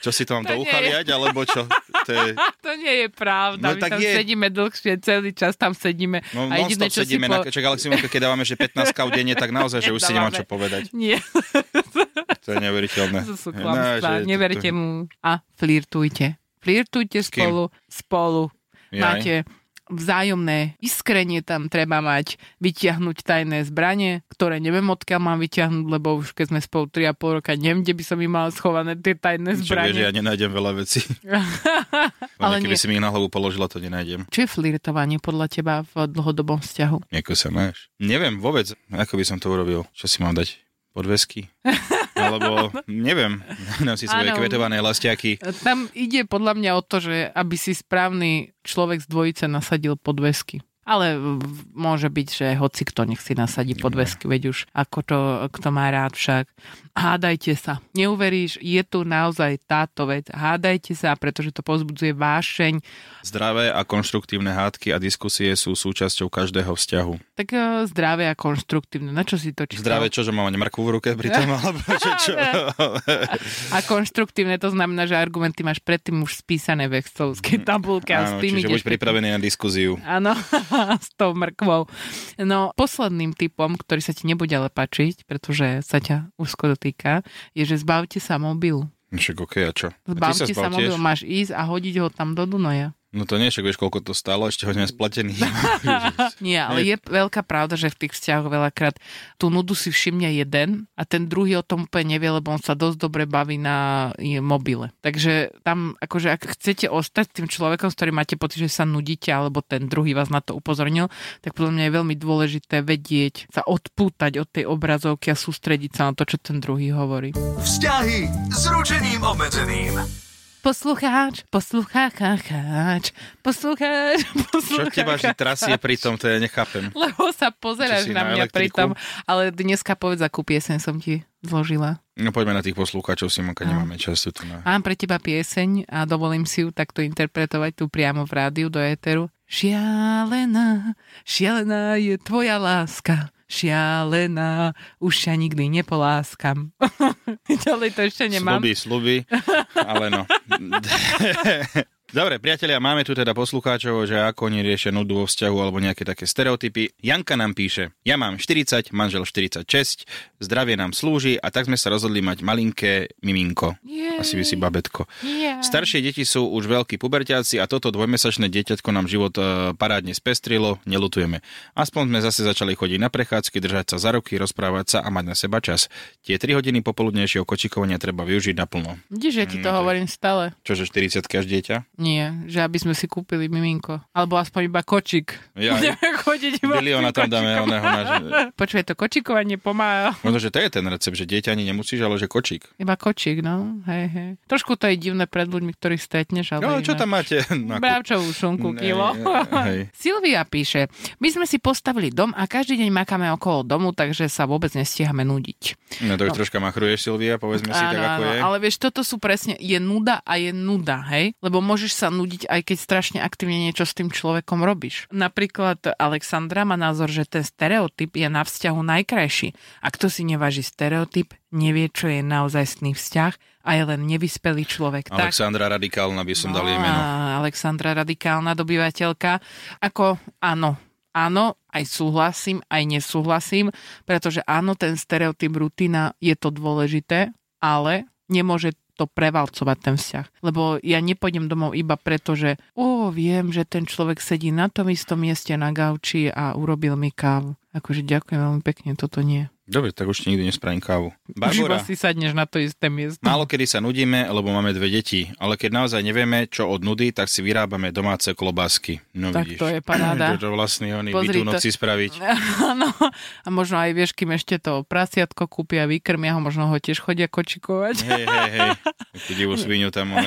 Čo 0.03 0.11
si 0.13 0.27
to 0.27 0.37
mám 0.37 0.45
to 0.45 0.53
do 0.53 0.61
ucha 0.61 0.77
liať, 0.83 1.07
alebo 1.09 1.41
čo? 1.47 1.65
To, 2.05 2.11
je... 2.13 2.37
to 2.65 2.71
nie 2.77 2.93
je 3.05 3.07
pravda. 3.09 3.65
No, 3.65 3.69
My 3.75 3.81
tam 3.81 3.97
je... 3.97 4.11
sedíme 4.13 4.47
dlhšie, 4.53 5.01
celý 5.01 5.33
čas 5.33 5.57
tam 5.57 5.73
sedíme. 5.73 6.21
No, 6.37 6.47
a 6.47 6.61
jediné, 6.61 6.87
čo 6.93 7.01
sedíme, 7.01 7.25
si 7.25 7.31
po... 7.33 7.41
na... 7.41 7.49
čak, 7.49 7.63
ale 7.65 7.75
si 7.81 7.87
keď 7.89 8.19
dávame, 8.29 8.43
že 8.45 8.55
15 8.55 8.93
káv 8.93 9.09
denne, 9.09 9.33
tak 9.33 9.49
naozaj, 9.49 9.81
že 9.81 9.91
už 9.91 10.01
si 10.01 10.13
nemám 10.13 10.33
čo 10.33 10.45
povedať. 10.45 10.93
Nie. 10.93 11.19
To 12.45 12.53
je 12.53 12.61
neuveriteľné. 12.61 13.25
To 13.25 13.33
sú 13.33 13.49
klamstvá. 13.57 14.21
No, 14.21 14.29
Neverte 14.29 14.69
to... 14.69 14.77
mu. 14.77 15.09
A 15.25 15.41
flirtujte. 15.57 16.37
Flirtujte 16.61 17.25
spolu. 17.25 17.73
Spolu. 17.89 18.53
Jaj. 18.93 19.01
Máte 19.01 19.33
vzájomné 19.89 20.77
iskrenie 20.81 21.45
tam 21.45 21.69
treba 21.69 22.01
mať, 22.01 22.41
vyťahnuť 22.61 23.17
tajné 23.21 23.65
zbranie, 23.69 24.25
ktoré 24.33 24.57
neviem 24.57 24.85
odkiaľ 24.89 25.19
mám 25.21 25.39
vyťahnuť, 25.41 25.85
lebo 25.85 26.21
už 26.21 26.33
keď 26.33 26.53
sme 26.53 26.59
spolu 26.61 26.89
3,5 26.89 27.37
roka, 27.41 27.51
neviem, 27.53 27.85
kde 27.85 27.93
by 27.93 28.03
som 28.05 28.17
im 28.21 28.31
mal 28.33 28.49
schované 28.49 28.97
tie 28.97 29.13
tajné 29.13 29.61
zbranie. 29.61 29.93
Čo 29.93 29.97
vieš, 30.01 30.05
ja 30.09 30.11
nenájdem 30.13 30.51
veľa 30.51 30.71
vecí. 30.77 31.01
Ale 32.41 32.61
keby 32.61 32.75
nie. 32.75 32.81
si 32.81 32.87
mi 32.89 32.97
ich 32.97 33.03
na 33.03 33.13
hlavu 33.13 33.29
položila, 33.29 33.69
to 33.69 33.77
nenájdem. 33.77 34.25
Čo 34.33 34.45
je 34.45 34.49
flirtovanie 34.49 35.21
podľa 35.21 35.47
teba 35.49 35.75
v 35.93 36.09
dlhodobom 36.09 36.61
vzťahu? 36.61 37.09
Ako 37.13 37.33
sa 37.37 37.53
máš? 37.53 37.89
Neviem 38.01 38.41
vôbec, 38.41 38.73
ako 38.91 39.13
by 39.17 39.23
som 39.25 39.37
to 39.37 39.49
urobil. 39.53 39.85
Čo 39.93 40.09
si 40.09 40.17
mám 40.21 40.33
dať? 40.33 40.57
Podvesky? 40.95 41.51
Alebo 42.15 42.71
neviem, 42.87 43.43
si 43.99 44.07
svoje 44.07 44.31
ano, 44.31 44.39
kvetované 44.39 44.79
lastiaky. 44.79 45.37
Tam 45.61 45.91
ide 45.91 46.23
podľa 46.23 46.55
mňa 46.55 46.71
o 46.79 46.81
to, 46.81 47.03
že 47.03 47.29
aby 47.35 47.55
si 47.59 47.75
správny 47.75 48.55
človek 48.63 49.03
z 49.03 49.07
dvojice 49.11 49.45
nasadil 49.51 49.99
podvesky. 49.99 50.63
Ale 50.85 51.17
môže 51.73 52.13
byť, 52.13 52.27
že 52.29 52.47
hoci 52.61 52.85
kto 52.85 53.09
nech 53.09 53.17
si 53.17 53.33
nasadí 53.33 53.73
podvesky, 53.73 54.29
veď 54.29 54.53
už 54.53 54.57
ako 54.69 54.97
to, 55.01 55.19
kto 55.49 55.67
má 55.73 55.89
rád 55.89 56.13
však. 56.13 56.45
Hádajte 56.95 57.59
sa. 57.59 57.83
Neuveríš, 57.91 58.55
je 58.63 58.79
tu 58.87 59.03
naozaj 59.03 59.59
táto 59.67 60.07
vec. 60.07 60.31
Hádajte 60.31 60.95
sa, 60.95 61.11
pretože 61.19 61.51
to 61.51 61.59
pozbudzuje 61.59 62.15
vášeň. 62.15 62.79
Zdravé 63.19 63.67
a 63.67 63.83
konštruktívne 63.83 64.55
hádky 64.55 64.95
a 64.95 64.97
diskusie 65.01 65.51
sú 65.59 65.75
súčasťou 65.75 66.31
každého 66.31 66.71
vzťahu. 66.71 67.35
Tak 67.35 67.47
eh, 67.51 67.83
zdravé 67.91 68.31
a 68.31 68.35
konštruktívne. 68.37 69.11
Na 69.11 69.27
čo 69.27 69.35
si 69.35 69.51
to 69.51 69.67
čítal? 69.67 69.83
Zdravé, 69.83 70.07
čo, 70.07 70.23
že 70.23 70.31
mám 70.31 70.47
mrkvu 70.47 70.81
v 70.87 70.91
ruke 70.95 71.09
pri 71.19 71.35
tom, 71.35 71.51
alebo 71.59 71.83
čo, 71.83 72.11
čo? 72.15 72.33
A 73.75 73.83
konštruktívne 73.83 74.55
to 74.55 74.71
znamená, 74.71 75.03
že 75.03 75.19
argumenty 75.19 75.67
máš 75.67 75.83
predtým 75.83 76.23
už 76.23 76.39
spísané 76.39 76.87
v 76.87 77.03
excelovskej 77.03 77.67
tabulke 77.67 78.15
a 78.15 78.23
s 78.23 78.31
Áno, 78.37 78.41
tým 78.41 78.55
čiže 78.55 78.71
buď 78.71 78.81
pripravený 78.95 79.35
na 79.35 79.39
diskuziu. 79.41 79.99
Áno, 80.07 80.31
s 81.05 81.09
tou 81.15 81.31
mrkvou. 81.35 81.87
No, 82.41 82.71
posledným 82.75 83.35
typom, 83.35 83.75
ktorý 83.75 84.01
sa 84.01 84.13
ti 84.15 84.27
nebude 84.27 84.53
ale 84.55 84.69
páčiť, 84.71 85.25
pretože 85.25 85.81
sa 85.83 85.97
ťa 85.99 86.35
úzko 86.35 86.75
dotýka, 86.75 87.25
je, 87.55 87.63
že 87.63 87.81
zbavte 87.81 88.19
sa 88.19 88.35
mobilu. 88.37 88.89
Však 89.15 89.37
okej, 89.37 89.63
a 89.63 89.71
čo? 89.71 89.87
Zbavte 90.03 90.51
sa, 90.51 90.67
zbav 90.67 90.75
mobil, 90.75 90.95
máš 90.99 91.23
ísť 91.23 91.55
a 91.55 91.61
hodiť 91.63 91.95
ho 92.03 92.07
tam 92.11 92.35
do 92.35 92.43
Dunoja. 92.43 92.91
No 93.15 93.23
to 93.23 93.39
nie, 93.39 93.47
však 93.47 93.63
vieš, 93.63 93.79
koľko 93.79 94.03
to 94.03 94.11
stálo, 94.11 94.51
ešte 94.51 94.67
ho 94.67 94.75
nemáš 94.75 94.91
splatený. 94.91 95.39
Nie, 96.43 96.67
ale 96.67 96.83
je 96.83 96.99
veľká 96.99 97.47
pravda, 97.47 97.79
že 97.79 97.87
v 97.87 98.05
tých 98.05 98.13
vzťahoch 98.19 98.51
veľakrát 98.51 98.99
tú 99.39 99.47
nudu 99.47 99.71
si 99.71 99.87
všimne 99.87 100.35
jeden 100.35 100.91
a 100.99 101.07
ten 101.07 101.31
druhý 101.31 101.55
o 101.55 101.63
tom 101.63 101.87
úplne 101.87 102.19
nevie, 102.19 102.27
lebo 102.27 102.51
on 102.51 102.59
sa 102.59 102.75
dosť 102.75 102.99
dobre 102.99 103.23
baví 103.23 103.55
na 103.55 104.11
mobile. 104.43 104.91
Takže 104.99 105.55
tam, 105.63 105.95
akože 106.03 106.27
ak 106.35 106.59
chcete 106.59 106.91
ostať 106.91 107.39
tým 107.39 107.47
človekom, 107.47 107.87
s 107.87 107.95
ktorým 107.95 108.19
máte 108.19 108.35
pocit, 108.35 108.67
že 108.67 108.75
sa 108.75 108.83
nudíte, 108.83 109.31
alebo 109.31 109.63
ten 109.63 109.87
druhý 109.87 110.11
vás 110.11 110.27
na 110.27 110.43
to 110.43 110.51
upozornil, 110.51 111.07
tak 111.39 111.55
podľa 111.55 111.71
mňa 111.71 111.83
je 111.87 111.95
veľmi 111.95 112.15
dôležité 112.19 112.83
vedieť 112.83 113.47
sa 113.47 113.63
odpútať 113.63 114.43
od 114.43 114.47
tej 114.51 114.67
obrazovky 114.67 115.31
a 115.31 115.39
sústrediť 115.39 115.91
sa 115.95 116.11
na 116.11 116.19
to, 116.19 116.27
čo 116.27 116.35
ten 116.35 116.59
druhý 116.59 116.91
hovorí. 116.91 117.31
Vzťahy 117.63 118.51
s 118.51 118.67
ručením 118.67 119.23
obmedzeným. 119.23 120.24
Poslucháč, 120.65 121.45
poslucháč, 121.53 123.13
poslucháč, 123.45 124.25
Čo 124.25 124.49
poslucháč. 124.49 124.97
teba 124.97 125.13
vždy 125.13 125.37
trasie 125.37 125.77
pri 125.77 125.93
tom, 125.93 126.17
to 126.17 126.25
ja 126.25 126.41
nechápem. 126.41 126.89
Lebo 126.89 127.29
sa 127.29 127.53
pozeráš 127.53 128.09
na 128.09 128.25
na 128.25 128.33
mňa 128.33 128.49
elektriku? 128.49 128.73
pritom, 128.73 128.89
ale 129.29 129.53
dneska 129.53 129.93
povedz, 129.93 130.25
akú 130.25 130.41
pieseň 130.41 130.81
som 130.81 130.97
ti 130.97 131.21
zložila. 131.45 132.01
No 132.17 132.33
poďme 132.33 132.57
na 132.57 132.65
tých 132.65 132.73
poslúchačov, 132.73 133.29
Simonka, 133.29 133.61
nemáme 133.61 134.01
času 134.01 134.33
tu 134.33 134.41
na... 134.49 134.65
Mám 134.65 134.81
pre 134.81 134.97
teba 134.97 135.21
pieseň 135.21 135.85
a 135.85 136.09
dovolím 136.09 136.49
si 136.49 136.65
ju 136.65 136.73
takto 136.73 137.05
interpretovať 137.05 137.77
tu 137.77 137.85
priamo 137.85 138.25
v 138.25 138.33
rádiu 138.33 138.73
do 138.73 138.81
éteru. 138.81 139.29
Šialená, 139.45 140.97
šialená 141.21 142.01
je 142.01 142.17
tvoja 142.17 142.57
láska, 142.57 143.29
šialená, 143.45 144.73
už 144.99 145.13
ťa 145.29 145.33
nikdy 145.37 145.69
nepoláskam. 145.69 146.73
Ďalej 147.65 147.89
to 147.93 148.01
ešte 148.09 148.25
nemám. 148.29 148.59
Sluby, 148.59 148.73
sluby, 148.75 149.15
ale 149.77 150.05
no. 150.09 150.23
Dobre, 152.05 152.37
priatelia, 152.37 152.77
máme 152.77 153.01
tu 153.01 153.11
teda 153.11 153.33
poslucháčov, 153.33 154.05
že 154.05 154.15
ako 154.15 154.47
oni 154.47 154.61
riešia 154.61 154.87
nudu 154.89 155.17
vo 155.17 155.25
vzťahu 155.25 155.57
alebo 155.57 155.77
nejaké 155.77 156.05
také 156.05 156.23
stereotypy. 156.23 156.93
Janka 156.97 157.33
nám 157.33 157.51
píše, 157.51 157.97
ja 157.99 158.13
mám 158.13 158.37
40, 158.37 158.93
manžel 158.93 159.25
46, 159.25 160.05
zdravie 160.37 160.77
nám 160.77 160.93
slúži 160.93 161.35
a 161.35 161.49
tak 161.49 161.65
sme 161.65 161.73
sa 161.73 161.89
rozhodli 161.89 162.21
mať 162.21 162.39
malinké 162.39 162.93
miminko. 163.19 163.75
Jej. 163.81 164.15
Asi 164.15 164.33
by 164.33 164.43
si 164.43 164.55
babetko. 164.55 165.09
Yeah. 165.19 165.59
Staršie 165.59 165.99
deti 165.99 166.23
sú 166.23 166.45
už 166.47 166.69
veľkí 166.69 166.95
puberťáci 166.95 167.57
a 167.57 167.65
toto 167.65 167.89
dvojmesačné 167.89 168.47
dieťatko 168.47 168.89
nám 168.91 169.09
život 169.09 169.33
e, 169.33 169.41
parádne 169.73 170.13
spestrilo, 170.13 170.77
nelutujeme. 170.85 171.41
Aspoň 171.73 172.03
sme 172.05 172.19
zase 172.21 172.45
začali 172.45 172.77
chodiť 172.77 172.95
na 172.97 173.09
prechádzky, 173.09 173.57
držať 173.57 173.91
sa 173.91 173.97
za 173.97 174.13
ruky, 174.13 174.37
rozprávať 174.37 174.85
sa 174.87 174.99
a 175.01 175.09
mať 175.09 175.25
na 175.25 175.35
seba 175.35 175.57
čas. 175.57 175.89
Tie 176.21 176.37
3 176.37 176.53
hodiny 176.53 176.79
popoludnejšieho 176.79 177.43
kočikovania 177.43 177.97
treba 177.97 178.23
využiť 178.23 178.55
naplno. 178.55 179.01
Vidíš, 179.09 179.35
ja 179.35 179.45
ti 179.45 179.57
to 179.57 179.67
Mm, 179.67 179.73
je- 179.73 179.79
hovorím 179.81 180.07
stále. 180.07 180.53
Čože 180.61 180.85
40 180.85 181.25
až 181.33 181.43
dieťa? 181.43 181.94
Nie, 181.95 182.31
že 182.45 182.59
aby 182.59 182.77
sme 182.77 182.93
si 182.93 183.07
kúpili 183.07 183.47
miminko. 183.47 184.03
Alebo 184.11 184.35
aspoň 184.35 184.67
iba 184.67 184.81
kočik. 184.81 185.35
Ja, 185.55 185.75
Budeme 185.79 186.09
chodiť 186.19 186.53
iba 186.61 186.75
tým 186.79 187.11
tam 187.11 187.27
dáme 187.31 187.63
oného 187.63 187.83
na... 187.95 188.51
Počuje, 188.59 188.83
to 188.83 188.93
kočikovanie 188.93 189.55
pomáha. 189.55 190.15
Možno, 190.21 190.39
že 190.39 190.51
to 190.51 190.59
je 190.59 190.69
ten 190.69 190.85
recept, 190.85 191.15
že 191.15 191.23
dieťa 191.23 191.55
ani 191.55 191.63
nemusíš, 191.67 192.03
ale 192.03 192.19
že 192.19 192.27
kočík. 192.27 192.67
Iba 192.75 192.99
kočík, 192.99 193.39
no. 193.39 193.79
Hej, 193.87 194.05
hej. 194.11 194.29
Trošku 194.45 194.75
to 194.75 194.91
je 194.91 194.95
divné 194.99 195.25
pred 195.25 195.47
ľuďmi, 195.47 195.71
ktorých 195.73 196.01
stretneš, 196.01 196.55
ale... 196.55 196.61
No, 196.63 196.83
čo 196.83 196.93
tam 196.93 197.15
máte? 197.15 197.43
Na 197.69 197.79
Bravčovú 197.79 198.29
šunku 198.29 198.75
Ne, 198.75 198.79
kilo. 198.79 199.15
hej. 199.67 199.87
Silvia 199.95 200.43
píše, 200.43 200.91
my 201.23 201.27
sme 201.31 201.45
si 201.47 201.57
postavili 201.57 202.11
dom 202.11 202.35
a 202.35 202.43
každý 202.45 202.75
deň 202.75 202.89
makáme 202.91 203.27
okolo 203.31 203.63
domu, 203.63 203.95
takže 203.95 204.27
sa 204.27 204.43
vôbec 204.43 204.71
nestíhame 204.75 205.23
nudiť. 205.23 205.61
No 206.03 206.19
to 206.19 206.27
už 206.27 206.35
troška 206.35 206.59
machruješ, 206.59 207.07
Silvia, 207.07 207.39
povedzme 207.39 207.71
si 207.71 207.79
tak, 207.79 207.95
ako 207.95 208.21
je. 208.27 208.39
ale 208.41 208.57
vieš, 208.59 208.75
toto 208.77 209.01
sú 209.01 209.15
presne, 209.21 209.55
je 209.55 209.79
nuda 209.79 210.19
a 210.21 210.35
je 210.35 210.51
nuda, 210.51 210.99
hej? 211.13 211.31
Lebo 211.39 211.63
môžeš 211.85 212.01
sa 212.01 212.09
nudiť, 212.09 212.49
aj 212.49 212.61
keď 212.65 212.77
strašne 212.81 213.19
aktívne 213.21 213.61
niečo 213.61 213.85
s 213.85 213.93
tým 213.93 214.09
človekom 214.09 214.65
robíš. 214.65 215.05
Napríklad 215.13 215.85
Alexandra 216.01 216.65
má 216.65 216.73
názor, 216.73 217.13
že 217.13 217.29
ten 217.29 217.45
stereotyp 217.45 218.09
je 218.17 218.25
na 218.25 218.41
vzťahu 218.41 218.81
najkrajší. 218.81 219.53
A 219.85 219.93
kto 219.93 220.09
si 220.09 220.25
neváži 220.25 220.65
stereotyp, 220.65 221.37
nevie, 221.53 221.93
čo 221.93 222.09
je 222.09 222.25
naozajstný 222.25 222.97
vzťah 222.97 223.37
a 223.37 223.69
je 223.77 223.83
len 223.85 224.01
nevyspelý 224.01 224.65
človek. 224.65 225.13
Tak 225.13 225.29
Alexandra 225.29 225.69
Radikálna 225.69 226.25
by 226.25 226.33
som 226.33 226.57
dal 226.57 226.65
jej 226.65 226.81
meno. 226.81 226.97
Alexandra 227.37 227.93
radikálna 227.93 228.57
dobyvateľka. 228.57 229.37
Ako 229.85 230.17
áno, 230.41 230.81
áno, 231.13 231.61
aj 231.69 231.85
súhlasím, 231.85 232.65
aj 232.65 232.81
nesúhlasím, 232.81 233.69
pretože 234.09 234.41
áno, 234.49 234.73
ten 234.73 234.97
stereotyp 234.97 235.53
rutina 235.53 236.17
je 236.17 236.33
to 236.33 236.49
dôležité, 236.49 237.29
ale 237.61 238.09
nemôže 238.25 238.73
to 238.95 239.05
prevalcovať 239.05 239.77
ten 239.79 239.95
vzťah. 239.99 240.25
Lebo 240.41 240.79
ja 240.79 241.03
nepôjdem 241.03 241.51
domov 241.51 241.75
iba 241.75 241.99
preto, 241.99 242.33
že 242.33 242.55
o, 242.73 243.11
viem, 243.11 243.51
že 243.51 243.67
ten 243.67 243.83
človek 243.83 244.23
sedí 244.23 244.49
na 244.49 244.71
tom 244.71 244.87
istom 244.87 245.19
mieste 245.21 245.53
na 245.59 245.75
gauči 245.75 246.31
a 246.31 246.55
urobil 246.55 246.95
mi 246.95 247.11
kávu. 247.11 247.59
Akože 247.75 248.07
ďakujem 248.07 248.39
veľmi 248.39 248.63
pekne, 248.63 248.95
toto 248.95 249.19
nie. 249.19 249.51
Dobre, 249.65 249.89
tak 249.89 250.05
už 250.05 250.29
nikdy 250.29 250.45
nespravím 250.45 250.77
kávu. 250.77 251.09
Už 251.25 251.41
Barbora, 251.41 251.81
si 251.81 251.97
sadneš 251.97 252.37
na 252.37 252.45
to 252.45 252.61
isté 252.61 252.85
miesto. 252.85 253.17
málo 253.25 253.49
kedy 253.49 253.65
sa 253.65 253.81
nudíme, 253.81 254.29
lebo 254.29 254.53
máme 254.53 254.69
dve 254.77 254.93
deti, 254.93 255.33
ale 255.41 255.57
keď 255.57 255.81
naozaj 255.81 256.05
nevieme, 256.05 256.45
čo 256.45 256.69
od 256.69 256.85
nudy, 256.85 257.09
tak 257.09 257.25
si 257.25 257.41
vyrábame 257.41 257.89
domáce 257.89 258.29
klobásky. 258.37 259.01
No 259.17 259.33
tak 259.33 259.49
vidíš. 259.49 259.65
to 259.65 259.67
je 259.73 259.79
paráda. 259.81 260.37
Čo 260.37 260.41
to 260.45 260.49
vlastne 260.53 260.93
oni 260.93 261.09
Pozri 261.09 261.41
bytú 261.41 261.41
to. 261.41 261.49
noci 261.49 261.69
spraviť. 261.73 262.13
Áno, 262.77 262.93
a 263.01 263.47
možno 263.49 263.81
aj 263.81 263.91
vieš, 263.97 264.13
kým 264.13 264.37
ešte 264.37 264.61
to 264.61 264.85
prasiatko 264.85 265.49
kúpia, 265.49 265.89
vykrmia 265.89 266.37
ho, 266.37 266.39
možno 266.45 266.69
ho 266.69 266.77
tiež 266.77 267.01
chodia 267.01 267.25
kočikovať. 267.25 268.05
Hej, 268.05 268.23
hej, 268.29 268.49
hej. 268.53 268.69
Takú 269.17 269.31
divú 269.33 269.57
svinu 269.57 269.89
tam, 269.89 270.13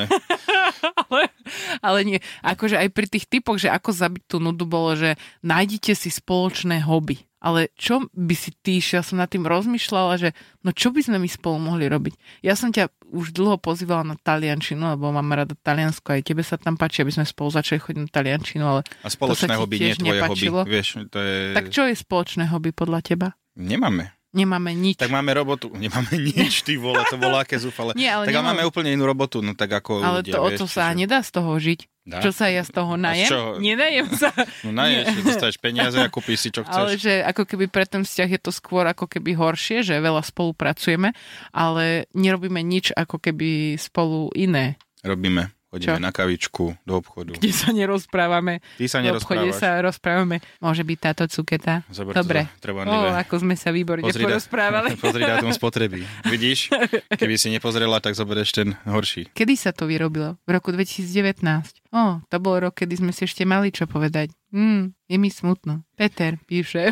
ale, 1.07 1.31
ale 1.79 1.99
nie, 2.03 2.19
akože 2.43 2.75
aj 2.75 2.89
pri 2.91 3.07
tých 3.07 3.31
typoch, 3.31 3.63
že 3.63 3.71
ako 3.71 3.95
zabiť 3.95 4.25
tú 4.27 4.43
nudu 4.43 4.67
bolo, 4.67 4.99
že 4.99 5.15
nájdite 5.47 5.95
si 5.95 6.11
spoločné 6.11 6.83
hobby. 6.83 7.23
Ale 7.39 7.71
čo 7.79 8.11
by 8.19 8.35
si 8.35 8.51
ty, 8.51 8.83
som 8.83 9.15
nad 9.29 9.31
tým 9.31 9.45
rozmýšľala, 9.45 10.17
že 10.17 10.29
no 10.65 10.73
čo 10.73 10.89
by 10.89 11.05
sme 11.05 11.21
my 11.21 11.29
spolu 11.29 11.61
mohli 11.61 11.85
robiť? 11.85 12.17
Ja 12.41 12.57
som 12.57 12.73
ťa 12.73 12.89
už 13.07 13.37
dlho 13.37 13.61
pozývala 13.61 14.01
na 14.03 14.17
taliančinu, 14.17 14.97
lebo 14.97 15.13
mám 15.13 15.29
rada 15.29 15.53
Taliansko, 15.55 16.17
aj 16.17 16.25
tebe 16.25 16.41
sa 16.41 16.57
tam 16.57 16.81
páči, 16.81 17.05
aby 17.05 17.13
sme 17.13 17.29
spolu 17.29 17.53
začali 17.53 17.77
chodiť 17.77 18.01
na 18.01 18.09
taliančinu, 18.09 18.65
ale 18.65 18.81
A 19.01 19.09
spoločné 19.09 19.45
To 19.47 19.53
sa 19.53 19.61
hobby, 19.61 19.77
nie 19.79 19.93
tvoje 19.93 20.17
nepáčilo? 20.17 20.59
hobby. 20.65 20.73
Vieš, 20.73 20.89
to 21.09 21.19
je... 21.21 21.37
tak 21.53 21.69
čo 21.69 21.85
je 21.85 21.95
spoločné 21.95 22.49
hobby 22.49 22.73
podľa 22.73 23.05
teba? 23.05 23.29
Nemáme. 23.55 24.17
Nemáme 24.29 24.77
nič. 24.77 25.01
Tak 25.01 25.09
máme 25.09 25.33
robotu. 25.33 25.73
Nemáme 25.81 26.13
nič, 26.15 26.61
ty 26.61 26.77
vole, 26.77 27.01
to 27.09 27.17
bolo 27.17 27.37
aké 27.37 27.57
zúfale. 27.57 27.93
Nie, 28.01 28.13
ale 28.15 28.25
tak 28.25 28.33
ale 28.35 28.45
nemám- 28.45 28.57
máme 28.57 28.65
úplne 28.65 28.91
inú 28.93 29.05
robotu, 29.05 29.41
no 29.41 29.53
tak 29.53 29.73
ako 29.75 30.01
Ale 30.01 30.21
ľudia, 30.21 30.33
to, 30.33 30.41
o 30.41 30.49
vieš, 30.49 30.59
to 30.59 30.67
sa 30.69 30.89
čiže- 30.89 30.99
nedá 30.99 31.19
z 31.21 31.31
toho 31.33 31.53
žiť. 31.53 31.81
Dá? 32.09 32.25
Čo 32.25 32.33
sa 32.33 32.49
ja 32.49 32.65
z 32.65 32.73
toho 32.73 32.97
najem? 32.97 33.29
Nenajem 33.61 34.09
sa. 34.25 34.33
No 34.65 34.73
naješ, 34.73 35.13
že 35.13 35.21
dostaneš 35.29 35.59
peniaze 35.61 36.01
a 36.01 36.09
kúpiš 36.09 36.39
si, 36.41 36.49
čo 36.49 36.65
Ale 36.65 36.97
chceš. 36.97 37.05
že 37.05 37.15
ako 37.21 37.45
keby 37.45 37.69
pre 37.69 37.85
ten 37.85 38.01
vzťah 38.01 38.29
je 38.33 38.41
to 38.41 38.49
skôr 38.49 38.89
ako 38.89 39.05
keby 39.05 39.37
horšie, 39.37 39.85
že 39.85 40.01
veľa 40.01 40.25
spolupracujeme, 40.25 41.13
ale 41.53 42.09
nerobíme 42.17 42.65
nič 42.65 42.97
ako 42.97 43.21
keby 43.21 43.77
spolu 43.77 44.33
iné, 44.33 44.81
Robíme. 45.05 45.58
Čo? 45.69 45.77
Chodíme 45.77 46.01
na 46.01 46.17
kavičku, 46.17 46.81
do 46.89 46.97
obchodu. 46.97 47.37
kde 47.37 47.53
sa 47.53 47.77
nerozprávame. 47.77 48.65
Ty 48.81 48.85
sa 48.89 49.05
V 49.05 49.21
obchode 49.21 49.53
sa 49.53 49.77
rozprávame. 49.85 50.41
Môže 50.65 50.81
byť 50.81 50.99
táto 50.99 51.29
cuketa. 51.29 51.85
To 51.93 52.09
Dobre. 52.09 52.49
za 52.49 52.57
treba 52.65 52.89
O, 52.89 53.13
ako 53.13 53.45
sme 53.45 53.53
sa 53.53 53.69
výborne 53.69 54.01
Pozri, 54.01 54.25
da- 54.25 54.33
porozprávali. 54.33 54.97
Pozri 55.05 55.29
dátum 55.29 55.53
spotreby. 55.53 56.09
Vidíš? 56.25 56.73
Keby 57.21 57.35
si 57.37 57.53
nepozrela, 57.53 58.01
tak 58.01 58.17
zoberieš 58.17 58.57
ten 58.57 58.81
horší. 58.89 59.29
Kedy 59.37 59.55
sa 59.61 59.77
to 59.77 59.85
vyrobilo? 59.85 60.41
V 60.49 60.57
roku 60.57 60.73
2019. 60.73 61.45
O, 61.93 62.25
to 62.33 62.37
bol 62.41 62.57
rok, 62.57 62.73
kedy 62.81 63.05
sme 63.05 63.13
si 63.13 63.29
ešte 63.29 63.45
mali 63.45 63.69
čo 63.69 63.85
povedať. 63.85 64.33
Hmm, 64.49 64.97
je 65.05 65.17
mi 65.21 65.29
smutno. 65.29 65.85
Peter 65.93 66.41
píše. 66.49 66.89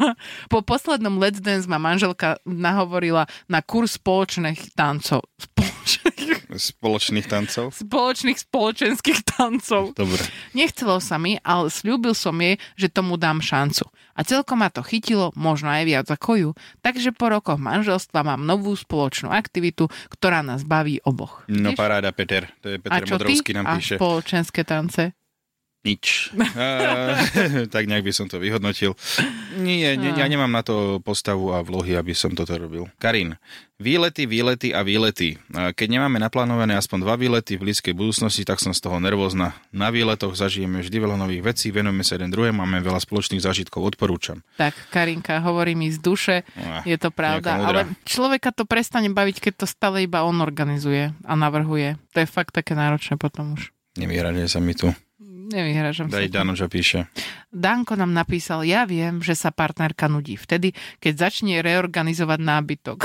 po 0.52 0.62
poslednom 0.62 1.18
Let's 1.18 1.42
Dance 1.42 1.66
ma 1.66 1.82
manželka 1.82 2.38
nahovorila 2.46 3.26
na 3.50 3.58
kurz 3.66 3.98
spoločných 3.98 4.78
tancov. 4.78 5.26
Spoločných 5.50 6.39
Spoločných 6.50 7.26
tancov? 7.26 7.70
Spoločných 7.72 8.38
spoločenských 8.38 9.20
tancov. 9.24 9.94
Dobre. 9.94 10.18
Nechcelo 10.50 10.98
sa 10.98 11.14
mi, 11.14 11.38
ale 11.40 11.68
slúbil 11.68 12.10
som 12.12 12.34
jej, 12.36 12.56
že 12.74 12.88
tomu 12.88 13.14
dám 13.14 13.38
šancu. 13.38 13.86
A 14.12 14.20
celkom 14.20 14.60
ma 14.60 14.68
to 14.68 14.82
chytilo, 14.82 15.30
možno 15.32 15.70
aj 15.70 15.84
viac 15.84 16.06
ako 16.06 16.30
ju. 16.36 16.50
Takže 16.80 17.14
po 17.14 17.30
rokoch 17.30 17.56
manželstva 17.56 18.20
mám 18.20 18.42
novú 18.42 18.74
spoločnú 18.74 19.30
aktivitu, 19.30 19.86
ktorá 20.10 20.42
nás 20.42 20.60
baví 20.62 20.98
oboch. 21.02 21.46
No 21.46 21.72
Vidíš? 21.72 21.78
paráda, 21.78 22.10
Peter. 22.10 22.50
To 22.60 22.68
je 22.68 22.76
A 22.76 22.82
Peter 22.82 23.02
čo 23.02 23.14
Modrovský 23.16 23.50
ty? 23.50 23.56
nám 23.56 23.64
A 23.64 23.72
píše. 23.78 23.94
spoločenské 23.96 24.60
tance? 24.66 25.14
Nič. 25.80 26.36
A, 26.36 27.16
tak 27.74 27.88
nejak 27.88 28.04
by 28.04 28.12
som 28.12 28.28
to 28.28 28.36
vyhodnotil. 28.36 28.92
Nie, 29.56 29.96
nie, 29.96 30.12
ja 30.12 30.28
nemám 30.28 30.52
na 30.52 30.60
to 30.60 31.00
postavu 31.00 31.56
a 31.56 31.64
vlohy, 31.64 31.96
aby 31.96 32.12
som 32.12 32.36
toto 32.36 32.52
robil. 32.60 32.84
Karin, 33.00 33.40
výlety, 33.80 34.28
výlety 34.28 34.76
a 34.76 34.84
výlety. 34.84 35.40
A 35.56 35.72
Keď 35.72 35.88
nemáme 35.88 36.20
naplánované 36.20 36.76
aspoň 36.76 37.08
dva 37.08 37.16
výlety 37.16 37.56
v 37.56 37.64
blízkej 37.64 37.96
budúcnosti, 37.96 38.44
tak 38.44 38.60
som 38.60 38.76
z 38.76 38.84
toho 38.84 39.00
nervózna. 39.00 39.56
Na 39.72 39.88
výletoch 39.88 40.36
zažijeme 40.36 40.84
vždy 40.84 41.00
veľa 41.00 41.16
nových 41.16 41.48
vecí, 41.48 41.72
venujeme 41.72 42.04
sa 42.04 42.20
jeden 42.20 42.28
druhému, 42.28 42.60
máme 42.60 42.84
veľa 42.84 43.00
spoločných 43.00 43.40
zážitkov, 43.40 43.80
odporúčam. 43.80 44.44
Tak, 44.60 44.76
Karinka, 44.92 45.40
hovorí 45.40 45.72
mi 45.72 45.88
z 45.88 45.96
duše, 45.96 46.36
Ah, 46.60 46.84
je 46.84 47.00
to 47.00 47.08
pravda, 47.08 47.56
ale 47.56 47.80
človeka 48.04 48.52
to 48.52 48.68
prestane 48.68 49.08
baviť, 49.08 49.48
keď 49.48 49.64
to 49.64 49.66
stále 49.66 50.04
iba 50.04 50.28
on 50.28 50.44
organizuje 50.44 51.16
a 51.24 51.32
navrhuje. 51.32 51.96
To 52.12 52.20
je 52.20 52.28
fakt 52.28 52.52
také 52.52 52.76
náročné 52.76 53.16
potom 53.16 53.56
už. 53.56 53.72
Nevyhraďuje 53.96 54.46
sa 54.46 54.60
mi 54.60 54.76
tu. 54.76 54.92
Nevyhražam 55.50 56.06
sa. 56.06 56.22
Daj 56.22 56.30
Danoža 56.30 56.70
píše. 56.70 57.10
Danko 57.50 57.98
nám 57.98 58.14
napísal, 58.14 58.62
ja 58.62 58.86
viem, 58.86 59.18
že 59.18 59.34
sa 59.34 59.50
partnerka 59.50 60.06
nudí 60.06 60.38
vtedy, 60.38 60.70
keď 61.02 61.26
začne 61.26 61.58
reorganizovať 61.66 62.38
nábytok. 62.38 62.98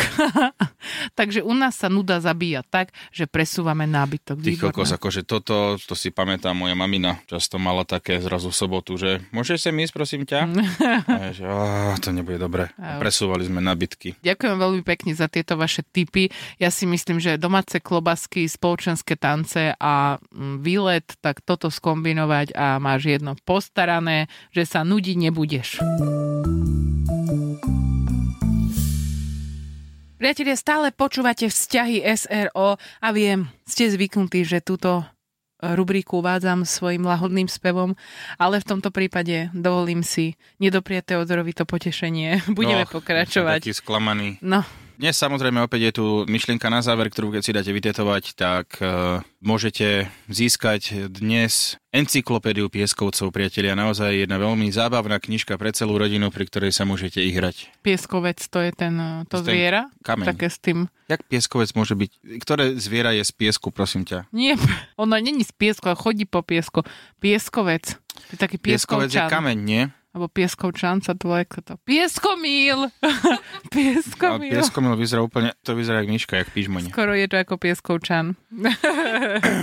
Takže 1.19 1.41
u 1.41 1.49
nás 1.57 1.73
sa 1.81 1.89
nuda 1.89 2.21
zabíja 2.21 2.61
tak, 2.61 2.93
že 3.09 3.25
presúvame 3.25 3.89
nábytok. 3.89 4.37
Ty 4.37 4.69
kokos, 4.69 4.93
akože 4.93 5.25
toto, 5.25 5.81
to 5.81 5.97
si 5.97 6.13
pamätám, 6.13 6.53
moja 6.53 6.77
mamina 6.77 7.17
často 7.25 7.57
mala 7.57 7.89
také 7.89 8.21
zrazu 8.21 8.53
v 8.53 8.57
sobotu, 8.61 9.01
že 9.01 9.25
môžeš 9.33 9.65
sem 9.65 9.75
ísť, 9.81 9.93
prosím 9.97 10.21
ťa? 10.29 10.45
A 11.09 11.33
že, 11.33 11.49
á, 11.49 11.97
to 11.97 12.13
nebude 12.13 12.37
dobre. 12.37 12.69
A 12.77 13.01
presúvali 13.01 13.49
sme 13.49 13.65
nabytky. 13.65 14.21
Ďakujem 14.21 14.57
veľmi 14.61 14.81
pekne 14.85 15.17
za 15.17 15.25
tieto 15.25 15.57
vaše 15.57 15.81
tipy. 15.81 16.29
Ja 16.61 16.69
si 16.69 16.85
myslím, 16.85 17.17
že 17.17 17.41
domáce 17.41 17.81
klobasky, 17.81 18.45
spoločenské 18.45 19.17
tance 19.17 19.73
a 19.73 20.21
mm, 20.21 20.61
výlet, 20.61 21.07
tak 21.17 21.41
toto 21.41 21.73
skombinovať 21.73 22.34
a 22.55 22.81
máš 22.81 23.07
jedno 23.07 23.39
postarané, 23.47 24.27
že 24.51 24.67
sa 24.67 24.83
nudiť 24.83 25.15
nebudeš. 25.29 25.79
Priatelia, 30.15 30.55
stále 30.57 30.89
počúvate 30.95 31.51
vzťahy 31.51 32.01
SRO 32.17 32.79
a 32.79 33.07
viem, 33.13 33.51
ste 33.67 33.91
zvyknutí, 33.91 34.47
že 34.47 34.63
túto 34.63 35.05
rubriku 35.61 36.19
uvádzam 36.19 36.67
svojim 36.67 37.03
lahodným 37.07 37.47
spevom, 37.47 37.95
ale 38.35 38.59
v 38.61 38.67
tomto 38.67 38.91
prípade 38.91 39.49
dovolím 39.55 40.03
si 40.03 40.35
nedopriať 40.59 41.15
Teodorovi 41.15 41.55
to 41.55 41.63
potešenie. 41.63 42.43
Budeme 42.57 42.85
Och, 42.85 43.01
pokračovať. 43.01 43.65
Taký 43.65 43.75
sklamaný. 43.75 44.27
No, 44.43 44.61
Dnes 44.95 45.11
samozrejme 45.19 45.59
opäť 45.59 45.91
je 45.91 45.93
tu 45.99 46.05
myšlienka 46.23 46.71
na 46.71 46.79
záver, 46.79 47.11
ktorú 47.11 47.35
keď 47.35 47.43
si 47.43 47.51
dáte 47.51 47.71
vytetovať, 47.75 48.31
tak 48.31 48.79
uh, 48.79 49.19
môžete 49.43 50.07
získať 50.31 51.11
dnes 51.11 51.75
encyklopédiu 51.91 52.71
pieskovcov, 52.71 53.27
priatelia. 53.35 53.75
Naozaj 53.75 54.23
jedna 54.23 54.39
veľmi 54.39 54.71
zábavná 54.71 55.19
knižka 55.19 55.59
pre 55.59 55.75
celú 55.75 55.99
rodinu, 55.99 56.31
pri 56.31 56.47
ktorej 56.47 56.71
sa 56.71 56.87
môžete 56.87 57.19
ihrať. 57.19 57.75
pieskovec 57.83 58.39
to 58.47 58.63
je 58.63 58.71
ten, 58.71 58.95
eh, 58.95 59.27
to 59.27 59.43
ten 59.43 59.51
zviera? 59.51 59.91
kameň. 59.99 60.31
Také 60.31 60.47
s 60.47 60.63
tým... 60.63 60.87
Jak 61.11 61.27
pieskovec 61.27 61.75
môže 61.75 61.99
byť? 61.99 62.11
Ktoré 62.39 62.79
zviera 62.79 63.11
je 63.11 63.27
z 63.27 63.31
piesku, 63.35 63.75
prosím 63.75 64.07
ťa? 64.07 64.31
Nie, 64.31 64.55
ona 65.03 65.19
není 65.19 65.43
z 65.43 65.51
piesku, 65.51 65.91
ale 65.91 65.99
chodí 65.99 66.23
po 66.23 66.39
piesku. 66.39 66.87
Pieskovec. 67.19 67.99
Je 68.31 68.39
taký 68.39 68.55
Pieskovec 68.55 69.11
je 69.11 69.19
pieskovčan. 69.19 69.43
kameň, 69.43 69.57
nie? 69.59 69.83
Alebo 70.15 70.31
pieskovčan 70.31 71.03
sa 71.03 71.11
to 71.11 71.27
volá, 71.27 71.43
to. 71.43 71.75
Pieskomíl! 71.83 72.87
Pieskomíl. 73.67 74.47
pieskomil 74.47 74.95
vyzerá 74.95 75.19
úplne, 75.19 75.51
to 75.59 75.75
vyzerá 75.75 75.99
jak 75.99 76.09
myška, 76.15 76.33
jak 76.39 76.49
pížmoň. 76.55 76.87
Skoro 76.87 77.11
je 77.11 77.27
to 77.27 77.35
ako 77.35 77.59
pieskovčan. 77.59 78.39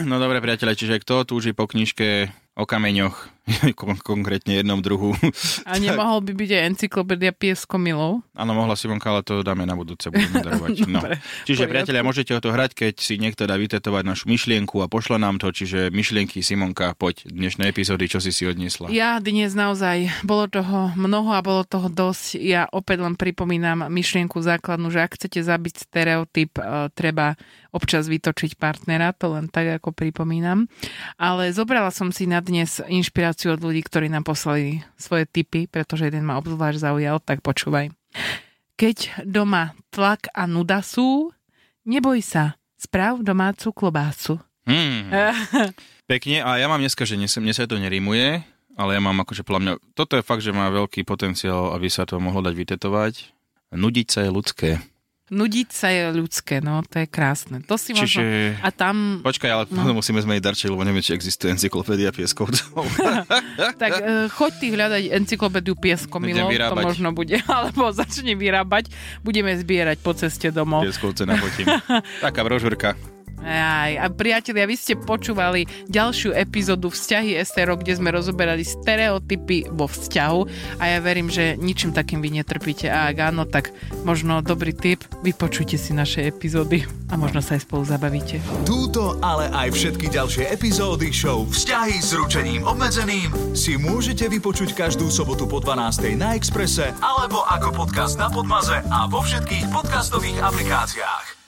No 0.04 0.20
dobre, 0.20 0.44
priateľe, 0.44 0.76
čiže 0.76 1.00
kto 1.00 1.24
túži 1.24 1.56
po 1.56 1.64
knižke 1.64 2.28
o 2.62 2.66
kameňoch, 2.68 3.16
kon- 3.78 3.98
konkrétne 3.98 4.62
jednom 4.62 4.78
druhu. 4.78 5.18
A 5.68 5.74
nemohol 5.82 6.22
by 6.22 6.32
byť 6.38 6.50
aj 6.54 6.62
encyklopédia 6.74 7.34
pieskomilov? 7.34 8.22
Áno, 8.38 8.52
mohla 8.54 8.78
si 8.78 8.86
vonka, 8.86 9.10
ale 9.10 9.26
to 9.26 9.42
dáme 9.42 9.66
na 9.66 9.74
budúce, 9.74 10.06
budeme 10.14 10.38
darovať. 10.46 10.86
No. 10.86 11.02
Dobre, 11.02 11.18
Čiže, 11.42 11.66
poriadku. 11.66 11.72
priatelia, 11.74 12.06
môžete 12.06 12.32
o 12.32 12.40
to 12.40 12.54
hrať, 12.54 12.70
keď 12.78 12.94
si 13.02 13.18
niekto 13.18 13.50
dá 13.50 13.58
vytetovať 13.58 14.02
našu 14.06 14.30
myšlienku 14.30 14.78
a 14.78 14.86
pošle 14.86 15.18
nám 15.18 15.42
to, 15.42 15.50
čiže 15.50 15.90
myšlienky 15.90 16.38
Simonka, 16.38 16.94
poď 16.94 17.26
dnešnej 17.26 17.74
epizódy, 17.74 18.06
čo 18.06 18.22
si 18.22 18.30
si 18.30 18.46
odniesla. 18.46 18.86
Ja 18.94 19.18
dnes 19.18 19.58
naozaj, 19.58 20.22
bolo 20.22 20.46
toho 20.46 20.94
mnoho 20.94 21.34
a 21.34 21.42
bolo 21.42 21.66
toho 21.66 21.90
dosť. 21.90 22.38
Ja 22.38 22.70
opäť 22.70 23.02
len 23.02 23.18
pripomínam 23.18 23.90
myšlienku 23.90 24.38
základnú, 24.38 24.94
že 24.94 25.02
ak 25.02 25.18
chcete 25.18 25.42
zabiť 25.42 25.74
stereotyp, 25.90 26.62
eh, 26.62 26.86
treba 26.94 27.34
občas 27.72 28.04
vytočiť 28.04 28.60
partnera, 28.60 29.16
to 29.16 29.32
len 29.32 29.48
tak 29.48 29.80
ako 29.80 29.96
pripomínam. 29.96 30.68
Ale 31.16 31.48
zobrala 31.56 31.88
som 31.88 32.12
si 32.12 32.28
na 32.28 32.44
dnes 32.44 32.51
inšpiráciu 32.88 33.56
od 33.56 33.60
ľudí, 33.64 33.80
ktorí 33.84 34.12
nám 34.12 34.28
poslali 34.28 34.84
svoje 35.00 35.24
tipy, 35.24 35.64
pretože 35.66 36.08
jeden 36.08 36.28
ma 36.28 36.36
obzvlášť 36.36 36.78
zaujal, 36.84 37.16
tak 37.24 37.40
počúvaj. 37.40 37.90
Keď 38.76 39.24
doma 39.24 39.72
tlak 39.94 40.28
a 40.36 40.44
nuda 40.44 40.84
sú, 40.84 41.32
neboj 41.88 42.20
sa, 42.20 42.60
správ 42.76 43.22
domácu 43.22 43.72
klobásu. 43.72 44.36
Hmm. 44.66 45.10
Pekne, 46.10 46.42
a 46.42 46.58
ja 46.58 46.66
mám 46.66 46.82
dneska, 46.82 47.06
že 47.06 47.16
dnes, 47.16 47.32
mne 47.38 47.54
sa 47.54 47.64
to 47.64 47.78
nerímuje, 47.78 48.42
ale 48.76 48.90
ja 48.96 49.00
mám 49.00 49.22
akože 49.22 49.46
podľa 49.46 49.60
mňa, 49.62 49.72
toto 49.96 50.18
je 50.18 50.26
fakt, 50.26 50.44
že 50.44 50.54
má 50.54 50.68
veľký 50.68 51.06
potenciál, 51.06 51.72
aby 51.72 51.88
sa 51.88 52.04
to 52.04 52.20
mohlo 52.22 52.42
dať 52.42 52.54
vytetovať. 52.54 53.14
Nudiť 53.72 54.06
sa 54.12 54.20
je 54.26 54.30
ľudské. 54.30 54.70
Nudiť 55.32 55.68
sa 55.72 55.88
je 55.88 56.12
ľudské, 56.12 56.60
no 56.60 56.84
to 56.84 57.00
je 57.00 57.08
krásne. 57.08 57.64
To 57.64 57.80
si 57.80 57.96
Čiže... 57.96 58.20
možno... 58.20 58.20
A 58.60 58.68
tam, 58.68 59.24
Počkaj, 59.24 59.48
ale 59.48 59.64
no. 59.72 59.96
musíme 60.00 60.20
zmeniť 60.20 60.44
darček, 60.44 60.68
lebo 60.68 60.84
neviem, 60.84 61.00
či 61.00 61.16
existuje 61.16 61.48
encyklopédia 61.48 62.12
pieskovcov. 62.12 62.84
tak 63.82 63.92
uh, 63.96 64.28
choď 64.28 64.52
ty 64.60 64.66
hľadať 64.76 65.02
encyklopédiu 65.16 65.72
pieskomilov, 65.72 66.52
to 66.52 66.76
možno 66.76 67.16
bude, 67.16 67.40
alebo 67.48 67.88
začne 67.96 68.36
vyrábať, 68.36 68.92
budeme 69.24 69.56
zbierať 69.56 70.04
po 70.04 70.12
ceste 70.12 70.52
domov. 70.52 70.84
Pieskovce 70.84 71.24
nafotím. 71.24 71.80
Taká 72.20 72.44
brožúrka. 72.44 72.92
Aj, 73.42 73.92
a 73.98 74.06
priatelia, 74.06 74.70
vy 74.70 74.76
ste 74.78 74.94
počúvali 74.94 75.66
ďalšiu 75.90 76.30
epizódu 76.30 76.94
Vzťahy 76.94 77.42
SRO, 77.42 77.74
kde 77.74 77.98
sme 77.98 78.14
rozoberali 78.14 78.62
stereotypy 78.62 79.66
vo 79.74 79.90
vzťahu 79.90 80.40
a 80.78 80.84
ja 80.86 80.98
verím, 81.02 81.26
že 81.26 81.58
ničím 81.58 81.90
takým 81.90 82.22
vy 82.22 82.38
netrpíte 82.38 82.86
a 82.86 83.10
ak 83.10 83.34
áno, 83.34 83.42
tak 83.42 83.74
možno 84.06 84.40
dobrý 84.46 84.70
tip, 84.70 85.02
vypočujte 85.26 85.74
si 85.74 85.90
naše 85.90 86.22
epizódy 86.30 86.86
a 87.10 87.18
možno 87.18 87.42
sa 87.42 87.58
aj 87.58 87.66
spolu 87.66 87.82
zabavíte. 87.82 88.38
Túto, 88.62 89.18
ale 89.18 89.50
aj 89.50 89.74
všetky 89.74 90.06
ďalšie 90.06 90.48
epizódy 90.54 91.10
show 91.10 91.42
Vzťahy 91.42 91.98
s 91.98 92.14
ručením 92.14 92.62
obmedzeným 92.62 93.58
si 93.58 93.74
môžete 93.74 94.30
vypočuť 94.30 94.72
každú 94.78 95.10
sobotu 95.10 95.50
po 95.50 95.58
12. 95.58 96.14
na 96.14 96.38
Exprese 96.38 96.94
alebo 97.02 97.42
ako 97.42 97.74
podcast 97.74 98.16
na 98.16 98.30
Podmaze 98.30 98.78
a 98.86 99.10
vo 99.10 99.20
všetkých 99.20 99.68
podcastových 99.74 100.38
aplikáciách. 100.40 101.41